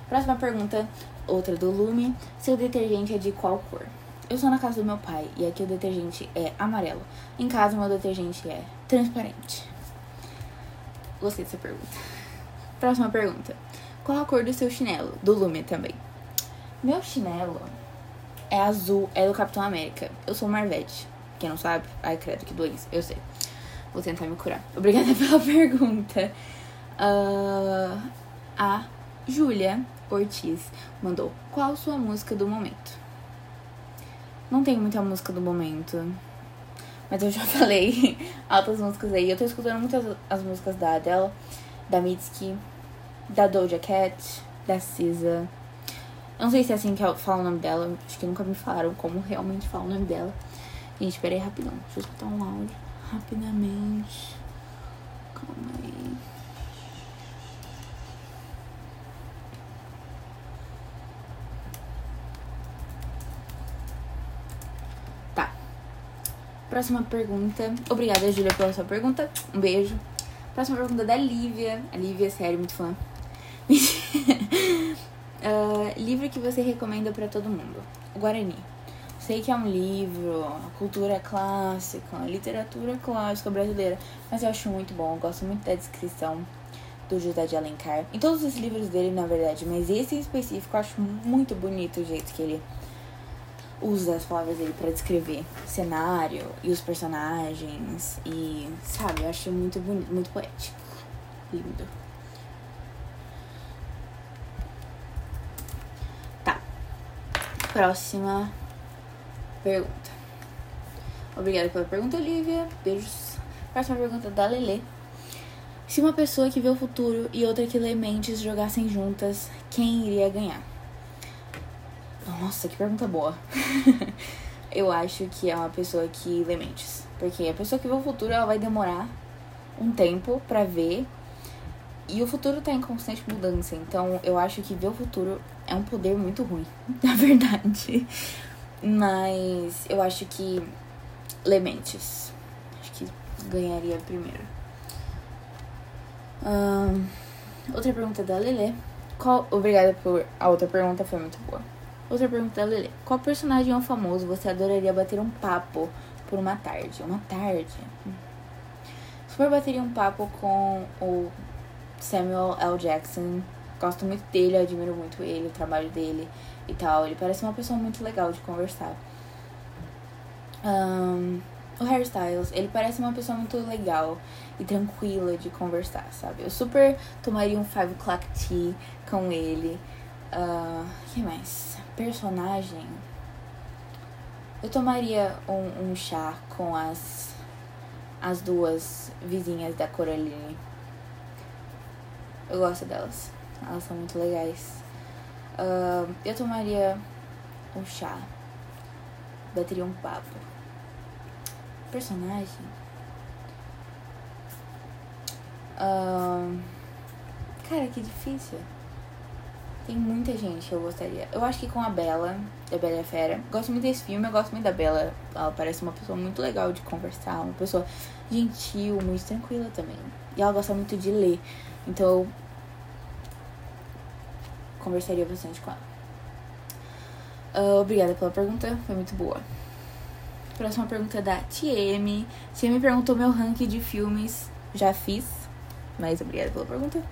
Próxima 0.08 0.36
pergunta, 0.36 0.86
outra 1.26 1.56
do 1.56 1.70
Lume. 1.70 2.14
Seu 2.38 2.54
detergente 2.54 3.14
é 3.14 3.18
de 3.18 3.32
qual 3.32 3.64
cor? 3.70 3.86
Eu 4.28 4.36
sou 4.36 4.50
na 4.50 4.58
casa 4.58 4.80
do 4.80 4.84
meu 4.84 4.98
pai 4.98 5.26
e 5.36 5.46
aqui 5.46 5.62
o 5.62 5.66
detergente 5.66 6.28
é 6.34 6.52
amarelo. 6.58 7.00
Em 7.38 7.48
casa, 7.48 7.76
meu 7.76 7.88
detergente 7.88 8.46
é 8.48 8.62
transparente. 8.86 9.66
Gostei 11.20 11.44
dessa 11.44 11.56
pergunta. 11.56 11.86
Próxima 12.78 13.08
pergunta. 13.08 13.56
Qual 14.04 14.20
a 14.20 14.24
cor 14.26 14.44
do 14.44 14.52
seu 14.52 14.70
chinelo? 14.70 15.16
Do 15.22 15.32
Lume 15.32 15.62
também. 15.62 15.94
Meu 16.82 17.02
chinelo 17.02 17.60
é 18.50 18.60
azul, 18.60 19.08
é 19.14 19.26
do 19.26 19.32
Capitão 19.32 19.62
América. 19.62 20.10
Eu 20.26 20.34
sou 20.34 20.48
Marvete. 20.48 21.11
Quem 21.42 21.50
não 21.50 21.56
sabe? 21.56 21.88
Ai, 22.00 22.16
credo, 22.18 22.44
que 22.44 22.54
doença. 22.54 22.86
Eu 22.92 23.02
sei. 23.02 23.16
Vou 23.92 24.00
tentar 24.00 24.26
me 24.26 24.36
curar. 24.36 24.60
Obrigada 24.76 25.10
pela 25.12 25.40
pergunta. 25.40 26.30
Uh, 26.92 28.00
a 28.56 28.84
Júlia 29.26 29.80
Ortiz 30.08 30.70
mandou: 31.02 31.32
Qual 31.50 31.76
sua 31.76 31.98
música 31.98 32.36
do 32.36 32.46
momento? 32.46 32.96
Não 34.52 34.62
tenho 34.62 34.80
muita 34.80 35.02
música 35.02 35.32
do 35.32 35.40
momento. 35.40 36.14
Mas 37.10 37.24
eu 37.24 37.30
já 37.32 37.42
falei 37.44 38.16
altas 38.48 38.78
músicas 38.78 39.12
aí. 39.12 39.28
Eu 39.28 39.36
tô 39.36 39.44
escutando 39.44 39.80
muitas 39.80 40.16
as 40.30 40.44
músicas 40.44 40.76
da 40.76 40.94
Adele, 40.94 41.28
da 41.90 42.00
Mitski, 42.00 42.54
da 43.28 43.48
Doja 43.48 43.80
Cat, 43.80 44.14
da 44.64 44.78
Cisa. 44.78 45.48
Não 46.38 46.52
sei 46.52 46.62
se 46.62 46.70
é 46.70 46.76
assim 46.76 46.94
que 46.94 47.02
eu 47.02 47.16
falo 47.16 47.40
o 47.40 47.44
nome 47.44 47.58
dela. 47.58 47.98
Acho 48.06 48.16
que 48.16 48.26
nunca 48.26 48.44
me 48.44 48.54
falaram 48.54 48.94
como 48.94 49.18
realmente 49.18 49.66
falo 49.66 49.86
o 49.86 49.88
nome 49.88 50.04
dela. 50.04 50.32
Gente, 51.00 51.18
peraí 51.20 51.38
rapidão. 51.38 51.72
Deixa 51.72 52.00
eu 52.00 52.02
escutar 52.02 52.26
um 52.26 52.42
áudio 52.42 52.76
rapidamente. 53.10 54.36
Calma 55.34 55.72
aí. 55.82 56.16
Próxima 66.72 67.02
pergunta. 67.02 67.74
Obrigada, 67.90 68.32
Júlia, 68.32 68.50
pela 68.54 68.72
sua 68.72 68.82
pergunta. 68.82 69.30
Um 69.54 69.60
beijo. 69.60 69.94
Próxima 70.54 70.78
pergunta 70.78 71.04
da 71.04 71.14
Lívia. 71.14 71.82
A 71.92 71.98
Lívia, 71.98 72.30
sério, 72.30 72.56
muito 72.56 72.72
fã. 72.72 72.96
uh, 73.68 73.76
livro 76.00 76.30
que 76.30 76.38
você 76.38 76.62
recomenda 76.62 77.12
para 77.12 77.28
todo 77.28 77.50
mundo? 77.50 77.82
O 78.14 78.18
Guarani. 78.18 78.56
Sei 79.26 79.40
que 79.40 79.52
é 79.52 79.54
um 79.54 79.68
livro, 79.68 80.44
cultura 80.76 81.20
clássica, 81.20 82.16
literatura 82.26 82.98
clássica 83.00 83.50
brasileira, 83.50 83.96
mas 84.28 84.42
eu 84.42 84.48
acho 84.48 84.68
muito 84.68 84.92
bom. 84.94 85.14
Eu 85.14 85.20
gosto 85.20 85.44
muito 85.44 85.64
da 85.64 85.76
descrição 85.76 86.44
do 87.08 87.20
José 87.20 87.46
de 87.46 87.56
Alencar. 87.56 88.04
Em 88.12 88.18
todos 88.18 88.42
os 88.42 88.56
livros 88.56 88.88
dele, 88.88 89.12
na 89.12 89.24
verdade, 89.24 89.64
mas 89.64 89.88
esse 89.88 90.16
em 90.16 90.18
específico 90.18 90.76
eu 90.76 90.80
acho 90.80 91.00
muito 91.00 91.54
bonito 91.54 92.00
o 92.00 92.04
jeito 92.04 92.34
que 92.34 92.42
ele 92.42 92.60
usa 93.80 94.16
as 94.16 94.24
palavras 94.24 94.56
dele 94.58 94.74
para 94.76 94.90
descrever 94.90 95.44
o 95.64 95.68
cenário 95.68 96.44
e 96.60 96.72
os 96.72 96.80
personagens 96.80 98.18
e, 98.26 98.68
sabe, 98.82 99.22
eu 99.22 99.30
acho 99.30 99.52
muito 99.52 99.78
bonito, 99.78 100.12
muito 100.12 100.30
poético. 100.30 100.76
Lindo. 101.52 101.86
Tá. 106.44 106.60
Próxima 107.72 108.50
pergunta. 109.62 110.10
Obrigada 111.36 111.68
pela 111.68 111.84
pergunta, 111.84 112.16
Olivia. 112.16 112.68
Beijos. 112.84 113.36
Próxima 113.72 113.96
pergunta 113.96 114.30
da 114.30 114.46
Lele. 114.46 114.82
Se 115.86 116.00
uma 116.00 116.12
pessoa 116.12 116.50
que 116.50 116.60
vê 116.60 116.68
o 116.68 116.74
futuro 116.74 117.28
e 117.32 117.44
outra 117.44 117.66
que 117.66 117.78
lê 117.78 117.94
mentes 117.94 118.40
jogassem 118.40 118.88
juntas, 118.88 119.50
quem 119.70 120.06
iria 120.06 120.28
ganhar? 120.28 120.62
Nossa, 122.26 122.68
que 122.68 122.76
pergunta 122.76 123.06
boa. 123.06 123.36
eu 124.72 124.90
acho 124.90 125.26
que 125.26 125.50
é 125.50 125.56
uma 125.56 125.68
pessoa 125.68 126.06
que 126.08 126.44
lê 126.44 126.56
mentes. 126.56 127.06
Porque 127.18 127.48
a 127.48 127.54
pessoa 127.54 127.78
que 127.78 127.86
vê 127.86 127.94
o 127.94 128.00
futuro, 128.00 128.32
ela 128.32 128.46
vai 128.46 128.58
demorar 128.58 129.08
um 129.80 129.90
tempo 129.92 130.40
para 130.46 130.64
ver. 130.64 131.06
E 132.08 132.22
o 132.22 132.26
futuro 132.26 132.60
tá 132.60 132.72
em 132.72 132.80
constante 132.80 133.22
mudança. 133.28 133.74
Então, 133.76 134.20
eu 134.22 134.38
acho 134.38 134.60
que 134.62 134.74
ver 134.74 134.88
o 134.88 134.92
futuro 134.92 135.40
é 135.66 135.74
um 135.74 135.82
poder 135.82 136.16
muito 136.16 136.42
ruim, 136.42 136.66
na 137.02 137.14
verdade. 137.14 138.06
Mas 138.82 139.86
eu 139.88 140.02
acho 140.02 140.24
que 140.26 140.66
lê 141.44 141.60
mentes. 141.60 142.32
Acho 142.80 142.92
que 142.92 143.08
ganharia 143.48 143.96
primeiro. 143.98 144.40
outra 147.74 147.92
pergunta 147.92 148.22
da 148.22 148.38
Lele. 148.38 148.74
Qual... 149.18 149.46
Obrigada 149.50 149.94
por. 150.02 150.24
A 150.40 150.48
outra 150.48 150.66
pergunta 150.66 151.04
foi 151.04 151.18
muito 151.18 151.38
boa. 151.48 151.62
Outra 152.10 152.28
pergunta 152.28 152.60
da 152.60 152.66
Lele. 152.66 152.90
Qual 153.04 153.18
personagem 153.20 153.74
ou 153.74 153.80
famoso 153.80 154.26
você 154.26 154.48
adoraria 154.48 154.92
bater 154.92 155.20
um 155.20 155.30
papo 155.30 155.88
por 156.28 156.38
uma 156.38 156.56
tarde? 156.56 157.02
Uma 157.02 157.20
tarde? 157.28 157.66
Hum. 158.06 158.12
Super 159.28 159.48
bateria 159.48 159.80
um 159.80 159.90
papo 159.90 160.28
com 160.40 160.84
o 161.00 161.30
Samuel 162.00 162.56
L. 162.60 162.76
Jackson. 162.76 163.40
Gosto 163.82 164.04
muito 164.04 164.22
dele, 164.30 164.56
admiro 164.56 164.94
muito 164.94 165.20
ele, 165.24 165.48
o 165.48 165.50
trabalho 165.50 165.90
dele 165.90 166.28
e 166.68 166.74
tal. 166.74 167.04
Ele 167.04 167.16
parece 167.18 167.42
uma 167.42 167.52
pessoa 167.52 167.76
muito 167.76 168.04
legal 168.04 168.30
de 168.30 168.38
conversar. 168.42 168.94
Um, 170.64 171.40
o 171.80 171.84
hairstyles, 171.84 172.52
ele 172.52 172.70
parece 172.72 173.00
uma 173.00 173.12
pessoa 173.12 173.36
muito 173.36 173.56
legal 173.66 174.16
e 174.60 174.62
tranquila 174.62 175.36
de 175.36 175.50
conversar, 175.50 176.06
sabe? 176.12 176.44
Eu 176.44 176.50
super 176.50 176.96
tomaria 177.24 177.58
um 177.58 177.64
five 177.64 177.92
o'clock 177.94 178.24
tea 178.28 178.72
com 179.10 179.32
ele. 179.32 179.76
Uh, 180.32 180.86
que 181.12 181.20
mais? 181.20 181.76
Personagem. 181.96 182.86
Eu 184.62 184.70
tomaria 184.70 185.34
um, 185.48 185.90
um 185.90 185.96
chá 185.96 186.34
com 186.56 186.76
as 186.76 187.34
as 188.22 188.40
duas 188.40 189.10
vizinhas 189.20 189.74
da 189.74 189.88
Coraline. 189.88 190.56
Eu 192.48 192.60
gosto 192.60 192.84
delas. 192.84 193.41
Elas 193.68 193.84
são 193.84 193.96
muito 193.96 194.18
legais. 194.18 194.82
Uh, 195.58 196.12
eu 196.24 196.34
tomaria 196.34 196.98
um 197.76 197.84
chá. 197.84 198.18
Bateria 199.54 199.84
um 199.84 199.92
papo. 199.94 200.36
Personagem. 201.90 202.66
Uh, 205.76 206.58
cara, 207.68 207.86
que 207.88 208.00
difícil. 208.00 208.58
Tem 209.86 209.96
muita 209.96 210.36
gente 210.36 210.68
que 210.68 210.72
eu 210.72 210.80
gostaria. 210.80 211.28
Eu 211.32 211.44
acho 211.44 211.58
que 211.58 211.68
com 211.68 211.80
a 211.82 211.90
Bela, 211.90 212.38
da 212.70 212.78
Bela 212.78 212.96
e 212.96 213.00
a 213.00 213.04
Fera. 213.04 213.40
Gosto 213.50 213.72
muito 213.72 213.82
desse 213.82 214.04
filme, 214.04 214.26
eu 214.26 214.30
gosto 214.30 214.52
muito 214.52 214.64
da 214.64 214.72
Bela. 214.72 215.12
Ela 215.34 215.52
parece 215.56 215.82
uma 215.82 215.92
pessoa 215.92 216.16
muito 216.16 216.40
legal 216.40 216.72
de 216.72 216.80
conversar, 216.82 217.40
uma 217.40 217.52
pessoa 217.54 217.84
gentil, 218.30 219.00
muito 219.02 219.24
tranquila 219.24 219.68
também. 219.74 219.98
E 220.36 220.42
ela 220.42 220.52
gosta 220.52 220.72
muito 220.72 220.96
de 220.96 221.10
ler. 221.10 221.40
Então 221.86 222.26
conversaria 224.82 225.24
bastante 225.24 225.60
com 225.60 225.70
ela. 225.70 225.92
Uh, 227.54 227.80
obrigada 227.80 228.14
pela 228.14 228.30
pergunta, 228.30 228.78
foi 228.86 228.94
muito 228.94 229.14
boa. 229.14 229.40
Próxima 230.56 230.86
pergunta 230.86 231.18
é 231.18 231.22
da 231.22 231.36
TM. 231.36 232.26
TM 232.54 232.80
perguntou 232.80 233.16
meu 233.16 233.30
ranking 233.30 233.66
de 233.66 233.80
filmes. 233.80 234.50
Já 234.74 234.94
fiz, 234.94 235.24
mas 235.98 236.20
obrigada 236.20 236.50
pela 236.50 236.64
pergunta. 236.64 237.02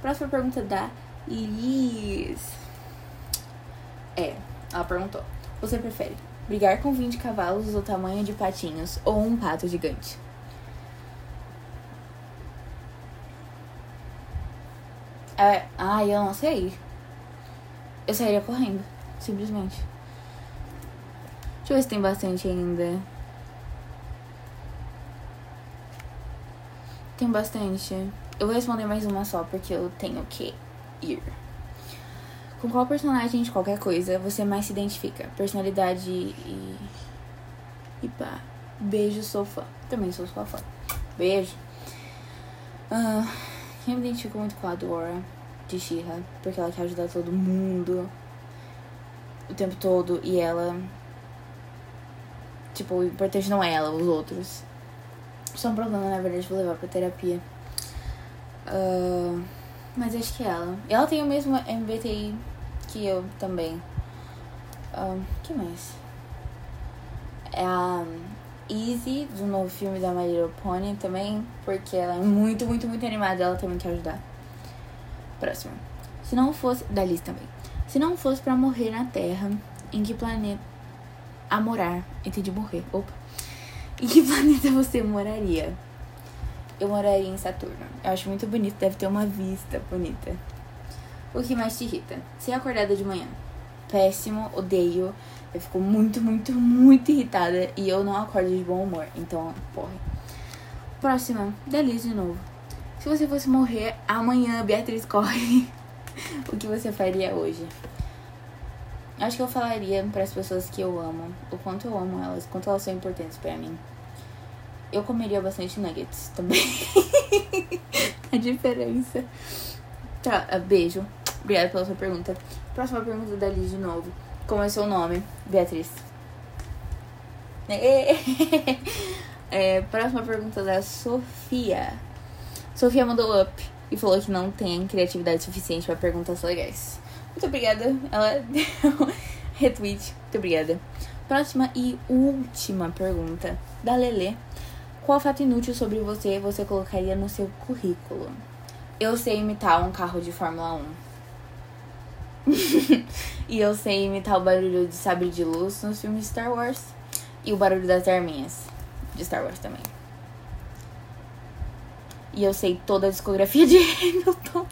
Próxima 0.00 0.28
pergunta 0.28 0.60
é 0.60 0.62
da 0.62 0.90
Liz. 1.28 2.38
É, 4.16 4.34
ela 4.72 4.84
perguntou: 4.84 5.22
Você 5.60 5.78
prefere 5.78 6.16
brigar 6.46 6.80
com 6.80 6.92
20 6.92 7.18
cavalos 7.18 7.72
do 7.72 7.82
tamanho 7.82 8.22
de 8.24 8.32
patinhos 8.32 9.00
ou 9.04 9.20
um 9.20 9.36
pato 9.36 9.66
gigante? 9.66 10.18
É, 15.36 15.66
ai, 15.76 16.14
eu 16.14 16.24
não 16.24 16.32
sei. 16.32 16.72
Eu 18.06 18.14
sairia 18.14 18.40
correndo, 18.40 18.84
simplesmente. 19.18 19.76
Deixa 21.58 21.72
eu 21.72 21.76
ver 21.76 21.82
se 21.82 21.88
tem 21.88 22.00
bastante 22.00 22.46
ainda. 22.46 23.00
Tem 27.18 27.28
bastante. 27.28 27.94
Eu 28.38 28.46
vou 28.46 28.54
responder 28.54 28.86
mais 28.86 29.04
uma 29.04 29.24
só, 29.24 29.42
porque 29.42 29.74
eu 29.74 29.90
tenho 29.98 30.24
que 30.26 30.54
ir. 31.02 31.20
Com 32.60 32.70
qual 32.70 32.86
personagem 32.86 33.42
de 33.42 33.50
qualquer 33.50 33.78
coisa 33.78 34.18
você 34.20 34.44
mais 34.44 34.66
se 34.66 34.72
identifica? 34.72 35.28
Personalidade 35.36 36.08
e. 36.08 36.76
E 38.02 38.08
pá. 38.10 38.40
Beijo, 38.78 39.22
sou 39.22 39.44
fã. 39.44 39.64
Também 39.90 40.12
sou 40.12 40.26
sua 40.28 40.46
fã. 40.46 40.58
Beijo. 41.18 41.56
Uh, 42.88 43.26
eu 43.88 43.94
me 43.94 44.06
identifico 44.06 44.38
muito 44.38 44.54
com 44.56 44.68
a 44.68 44.76
Dora 44.76 45.35
de 45.68 45.80
Shira, 45.80 46.22
porque 46.42 46.60
ela 46.60 46.70
quer 46.70 46.82
ajudar 46.82 47.08
todo 47.08 47.32
mundo 47.32 48.08
o 49.48 49.54
tempo 49.54 49.76
todo 49.76 50.20
e 50.22 50.38
ela. 50.38 50.76
Tipo, 52.74 52.96
o 52.96 53.10
não 53.48 53.64
é 53.64 53.72
ela, 53.72 53.90
os 53.90 54.06
outros. 54.06 54.62
Só 55.54 55.68
um 55.70 55.74
problema, 55.74 56.10
na 56.10 56.20
verdade, 56.20 56.46
vou 56.46 56.58
levar 56.58 56.74
pra 56.74 56.88
terapia. 56.88 57.40
Uh, 58.66 59.42
mas 59.96 60.14
acho 60.14 60.36
que 60.36 60.42
é 60.42 60.48
ela. 60.48 60.76
Ela 60.88 61.06
tem 61.06 61.22
o 61.22 61.26
mesmo 61.26 61.56
MBTI 61.56 62.34
que 62.88 63.06
eu 63.06 63.24
também. 63.38 63.80
Uh, 64.92 65.22
que 65.42 65.54
mais? 65.54 65.94
É 67.52 67.64
a 67.64 68.04
Easy, 68.68 69.26
do 69.36 69.46
novo 69.46 69.70
filme 69.70 69.98
da 69.98 70.10
My 70.10 70.26
Little 70.26 70.50
Pony 70.62 70.96
também, 70.96 71.46
porque 71.64 71.96
ela 71.96 72.16
é 72.16 72.18
muito, 72.18 72.66
muito, 72.66 72.86
muito 72.86 73.06
animada. 73.06 73.42
Ela 73.42 73.56
também 73.56 73.78
quer 73.78 73.90
ajudar. 73.90 74.20
Próximo. 75.38 75.74
Se 76.22 76.34
não 76.34 76.52
fosse. 76.52 76.84
Da 76.84 77.04
Liz 77.04 77.20
também. 77.20 77.46
Se 77.86 77.98
não 77.98 78.16
fosse 78.16 78.40
para 78.42 78.56
morrer 78.56 78.90
na 78.90 79.04
Terra, 79.04 79.50
em 79.92 80.02
que 80.02 80.14
planeta. 80.14 80.60
A 81.48 81.60
morar. 81.60 82.02
Entendi 82.24 82.50
morrer. 82.50 82.84
Opa. 82.92 83.12
Em 84.00 84.06
que 84.06 84.22
planeta 84.26 84.70
você 84.70 85.02
moraria? 85.02 85.72
Eu 86.78 86.88
moraria 86.88 87.28
em 87.28 87.38
Saturno. 87.38 87.86
Eu 88.04 88.10
acho 88.10 88.28
muito 88.28 88.46
bonito, 88.46 88.76
deve 88.78 88.96
ter 88.96 89.06
uma 89.06 89.24
vista 89.24 89.80
bonita. 89.90 90.36
O 91.32 91.42
que 91.42 91.54
mais 91.54 91.78
te 91.78 91.84
irrita? 91.84 92.18
Ser 92.38 92.52
acordada 92.52 92.94
de 92.94 93.04
manhã. 93.04 93.26
Péssimo, 93.90 94.50
odeio. 94.54 95.14
Eu 95.54 95.60
fico 95.60 95.78
muito, 95.78 96.20
muito, 96.20 96.52
muito 96.52 97.10
irritada 97.10 97.70
e 97.76 97.88
eu 97.88 98.04
não 98.04 98.16
acordo 98.16 98.48
de 98.48 98.62
bom 98.62 98.82
humor. 98.82 99.06
Então, 99.16 99.54
porra. 99.74 99.92
Próxima, 101.00 101.54
Delícia 101.66 102.10
de 102.10 102.16
novo. 102.16 102.55
Se 103.06 103.10
você 103.10 103.28
fosse 103.28 103.48
morrer 103.48 103.94
amanhã, 104.08 104.64
Beatriz 104.64 105.04
corre. 105.06 105.68
o 106.52 106.56
que 106.56 106.66
você 106.66 106.90
faria 106.90 107.32
hoje? 107.32 107.64
Acho 109.20 109.36
que 109.36 109.42
eu 109.44 109.46
falaria 109.46 110.04
para 110.12 110.24
as 110.24 110.32
pessoas 110.32 110.68
que 110.68 110.80
eu 110.80 110.98
amo, 110.98 111.32
o 111.52 111.56
quanto 111.56 111.86
eu 111.86 111.96
amo 111.96 112.20
elas, 112.20 112.46
o 112.46 112.48
quanto 112.48 112.68
elas 112.68 112.82
são 112.82 112.92
importantes 112.92 113.38
para 113.38 113.56
mim. 113.56 113.78
Eu 114.92 115.04
comeria 115.04 115.40
bastante 115.40 115.78
nuggets 115.78 116.32
também. 116.34 116.60
a 118.32 118.38
diferença. 118.38 119.24
Tá, 120.20 120.44
ah, 120.50 120.58
beijo. 120.58 121.06
Obrigada 121.44 121.68
pela 121.68 121.84
sua 121.84 121.94
pergunta. 121.94 122.36
Próxima 122.74 123.02
pergunta 123.02 123.36
da 123.36 123.48
Liz 123.48 123.70
de 123.70 123.76
novo. 123.76 124.10
Como 124.48 124.64
é 124.64 124.68
seu 124.68 124.84
nome? 124.84 125.22
Beatriz. 125.46 125.88
É, 129.48 129.80
próxima 129.82 130.24
pergunta 130.24 130.60
da 130.64 130.82
Sofia. 130.82 131.92
Sofia 132.76 133.06
mandou 133.06 133.40
up 133.40 133.50
e 133.90 133.96
falou 133.96 134.20
que 134.20 134.30
não 134.30 134.50
tem 134.50 134.86
criatividade 134.86 135.42
suficiente 135.42 135.86
para 135.86 135.96
perguntas 135.96 136.42
legais. 136.42 137.00
Muito 137.30 137.46
obrigada. 137.46 137.96
Ela 138.12 138.40
deu 138.40 138.66
retweet. 139.56 140.12
Muito 140.12 140.36
obrigada. 140.36 140.78
Próxima 141.26 141.70
e 141.74 141.98
última 142.06 142.90
pergunta 142.90 143.58
da 143.82 143.96
Lele. 143.96 144.36
Qual 145.06 145.18
fato 145.18 145.42
inútil 145.42 145.74
sobre 145.74 146.00
você 146.00 146.38
você 146.38 146.66
colocaria 146.66 147.16
no 147.16 147.30
seu 147.30 147.50
currículo? 147.66 148.30
Eu 149.00 149.16
sei 149.16 149.38
imitar 149.38 149.82
um 149.82 149.90
carro 149.90 150.20
de 150.20 150.30
Fórmula 150.30 150.74
1. 152.46 152.52
e 153.48 153.58
eu 153.58 153.74
sei 153.74 154.04
imitar 154.04 154.36
o 154.36 154.44
barulho 154.44 154.86
de 154.86 154.94
sabre 154.94 155.30
de 155.30 155.44
luz 155.44 155.82
nos 155.82 155.98
filmes 155.98 156.26
Star 156.26 156.52
Wars. 156.52 156.82
E 157.42 157.54
o 157.54 157.56
barulho 157.56 157.86
das 157.86 158.06
arminhas 158.06 158.66
de 159.14 159.24
Star 159.24 159.42
Wars 159.42 159.58
também. 159.60 159.95
E 162.36 162.44
eu 162.44 162.54
sei 162.54 162.80
toda 162.86 163.08
a 163.08 163.10
discografia 163.10 163.66
de 163.66 163.78
Hamilton. 164.00 164.66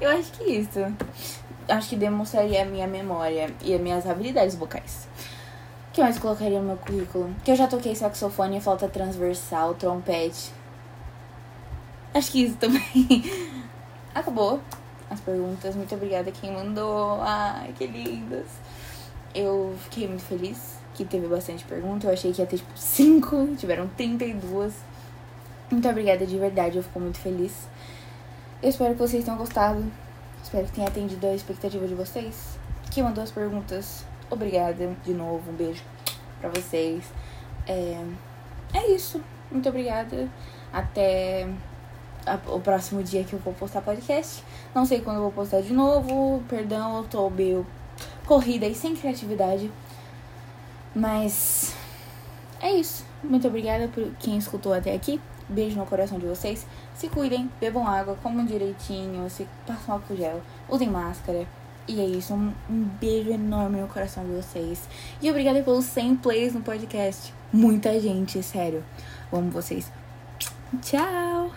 eu 0.00 0.10
acho 0.10 0.30
que 0.32 0.44
isso. 0.44 0.78
Acho 1.68 1.88
que 1.88 1.96
demonstraria 1.96 2.62
a 2.62 2.64
minha 2.64 2.86
memória 2.86 3.52
e 3.62 3.74
as 3.74 3.80
minhas 3.80 4.06
habilidades 4.06 4.54
vocais 4.54 5.08
que 5.96 6.02
mais 6.02 6.18
colocaria 6.18 6.60
no 6.60 6.66
meu 6.66 6.76
currículo? 6.76 7.34
Que 7.42 7.50
eu 7.50 7.56
já 7.56 7.66
toquei 7.66 7.94
saxofone, 7.94 8.60
flauta 8.60 8.86
transversal, 8.86 9.74
trompete. 9.74 10.52
Acho 12.12 12.30
que 12.32 12.44
isso 12.44 12.56
também. 12.56 12.82
Acabou 14.14 14.60
as 15.08 15.18
perguntas. 15.20 15.74
Muito 15.74 15.94
obrigada 15.94 16.30
quem 16.30 16.52
mandou. 16.52 17.18
Ai, 17.22 17.72
que 17.78 17.86
lindas. 17.86 18.46
Eu 19.34 19.74
fiquei 19.84 20.06
muito 20.06 20.22
feliz 20.24 20.78
que 20.96 21.04
teve 21.04 21.26
bastante 21.26 21.64
pergunta. 21.64 22.06
Eu 22.06 22.12
achei 22.12 22.32
que 22.32 22.40
ia 22.40 22.46
ter 22.46 22.56
tipo 22.56 22.76
5, 22.76 23.56
tiveram 23.58 23.88
32. 23.96 24.74
Muito 25.70 25.88
obrigada 25.88 26.24
de 26.26 26.38
verdade, 26.38 26.76
eu 26.76 26.82
fico 26.82 27.00
muito 27.00 27.18
feliz. 27.18 27.68
Eu 28.62 28.70
espero 28.70 28.94
que 28.94 29.00
vocês 29.00 29.24
tenham 29.24 29.36
gostado. 29.36 29.84
Espero 30.42 30.64
que 30.66 30.72
tenha 30.72 30.88
atendido 30.88 31.26
a 31.26 31.34
expectativa 31.34 31.86
de 31.86 31.94
vocês. 31.94 32.58
Quem 32.90 33.02
mandou 33.02 33.22
as 33.22 33.30
perguntas 33.30 34.04
Obrigada 34.28 34.92
de 35.04 35.14
novo, 35.14 35.52
um 35.52 35.54
beijo 35.54 35.84
para 36.40 36.50
vocês. 36.50 37.04
É, 37.66 38.04
é 38.74 38.90
isso. 38.90 39.22
Muito 39.50 39.68
obrigada. 39.68 40.28
Até 40.72 41.48
a, 42.26 42.34
o 42.52 42.60
próximo 42.60 43.04
dia 43.04 43.22
que 43.22 43.34
eu 43.34 43.38
vou 43.38 43.54
postar 43.54 43.82
podcast. 43.82 44.42
Não 44.74 44.84
sei 44.84 45.00
quando 45.00 45.18
eu 45.18 45.22
vou 45.22 45.32
postar 45.32 45.60
de 45.60 45.72
novo. 45.72 46.42
Perdão, 46.48 46.98
eu 46.98 47.04
tô 47.04 47.30
meio 47.30 47.64
corrida 48.26 48.66
e 48.66 48.74
sem 48.74 48.96
criatividade. 48.96 49.70
Mas 50.96 51.74
é 52.58 52.72
isso. 52.72 53.04
Muito 53.22 53.46
obrigada 53.46 53.86
por 53.88 54.10
quem 54.18 54.38
escutou 54.38 54.72
até 54.72 54.94
aqui. 54.94 55.20
Beijo 55.46 55.76
no 55.76 55.84
coração 55.84 56.18
de 56.18 56.24
vocês. 56.24 56.66
Se 56.94 57.08
cuidem, 57.08 57.50
bebam 57.60 57.86
água, 57.86 58.16
comam 58.22 58.46
direitinho, 58.46 59.28
se 59.28 59.46
passam 59.66 59.96
álcool 59.96 60.16
gel, 60.16 60.40
usem 60.68 60.88
máscara. 60.88 61.46
E 61.86 62.00
é 62.00 62.04
isso, 62.04 62.34
um, 62.34 62.52
um 62.68 62.82
beijo 62.98 63.30
enorme 63.30 63.80
no 63.80 63.86
coração 63.86 64.24
de 64.24 64.32
vocês. 64.32 64.88
E 65.20 65.30
obrigada 65.30 65.62
pelos 65.62 65.84
100 65.84 66.16
plays 66.16 66.54
no 66.54 66.62
podcast. 66.62 67.32
Muita 67.52 68.00
gente, 68.00 68.42
sério. 68.42 68.82
amo 69.30 69.50
vocês. 69.50 69.92
Tchau! 70.80 71.56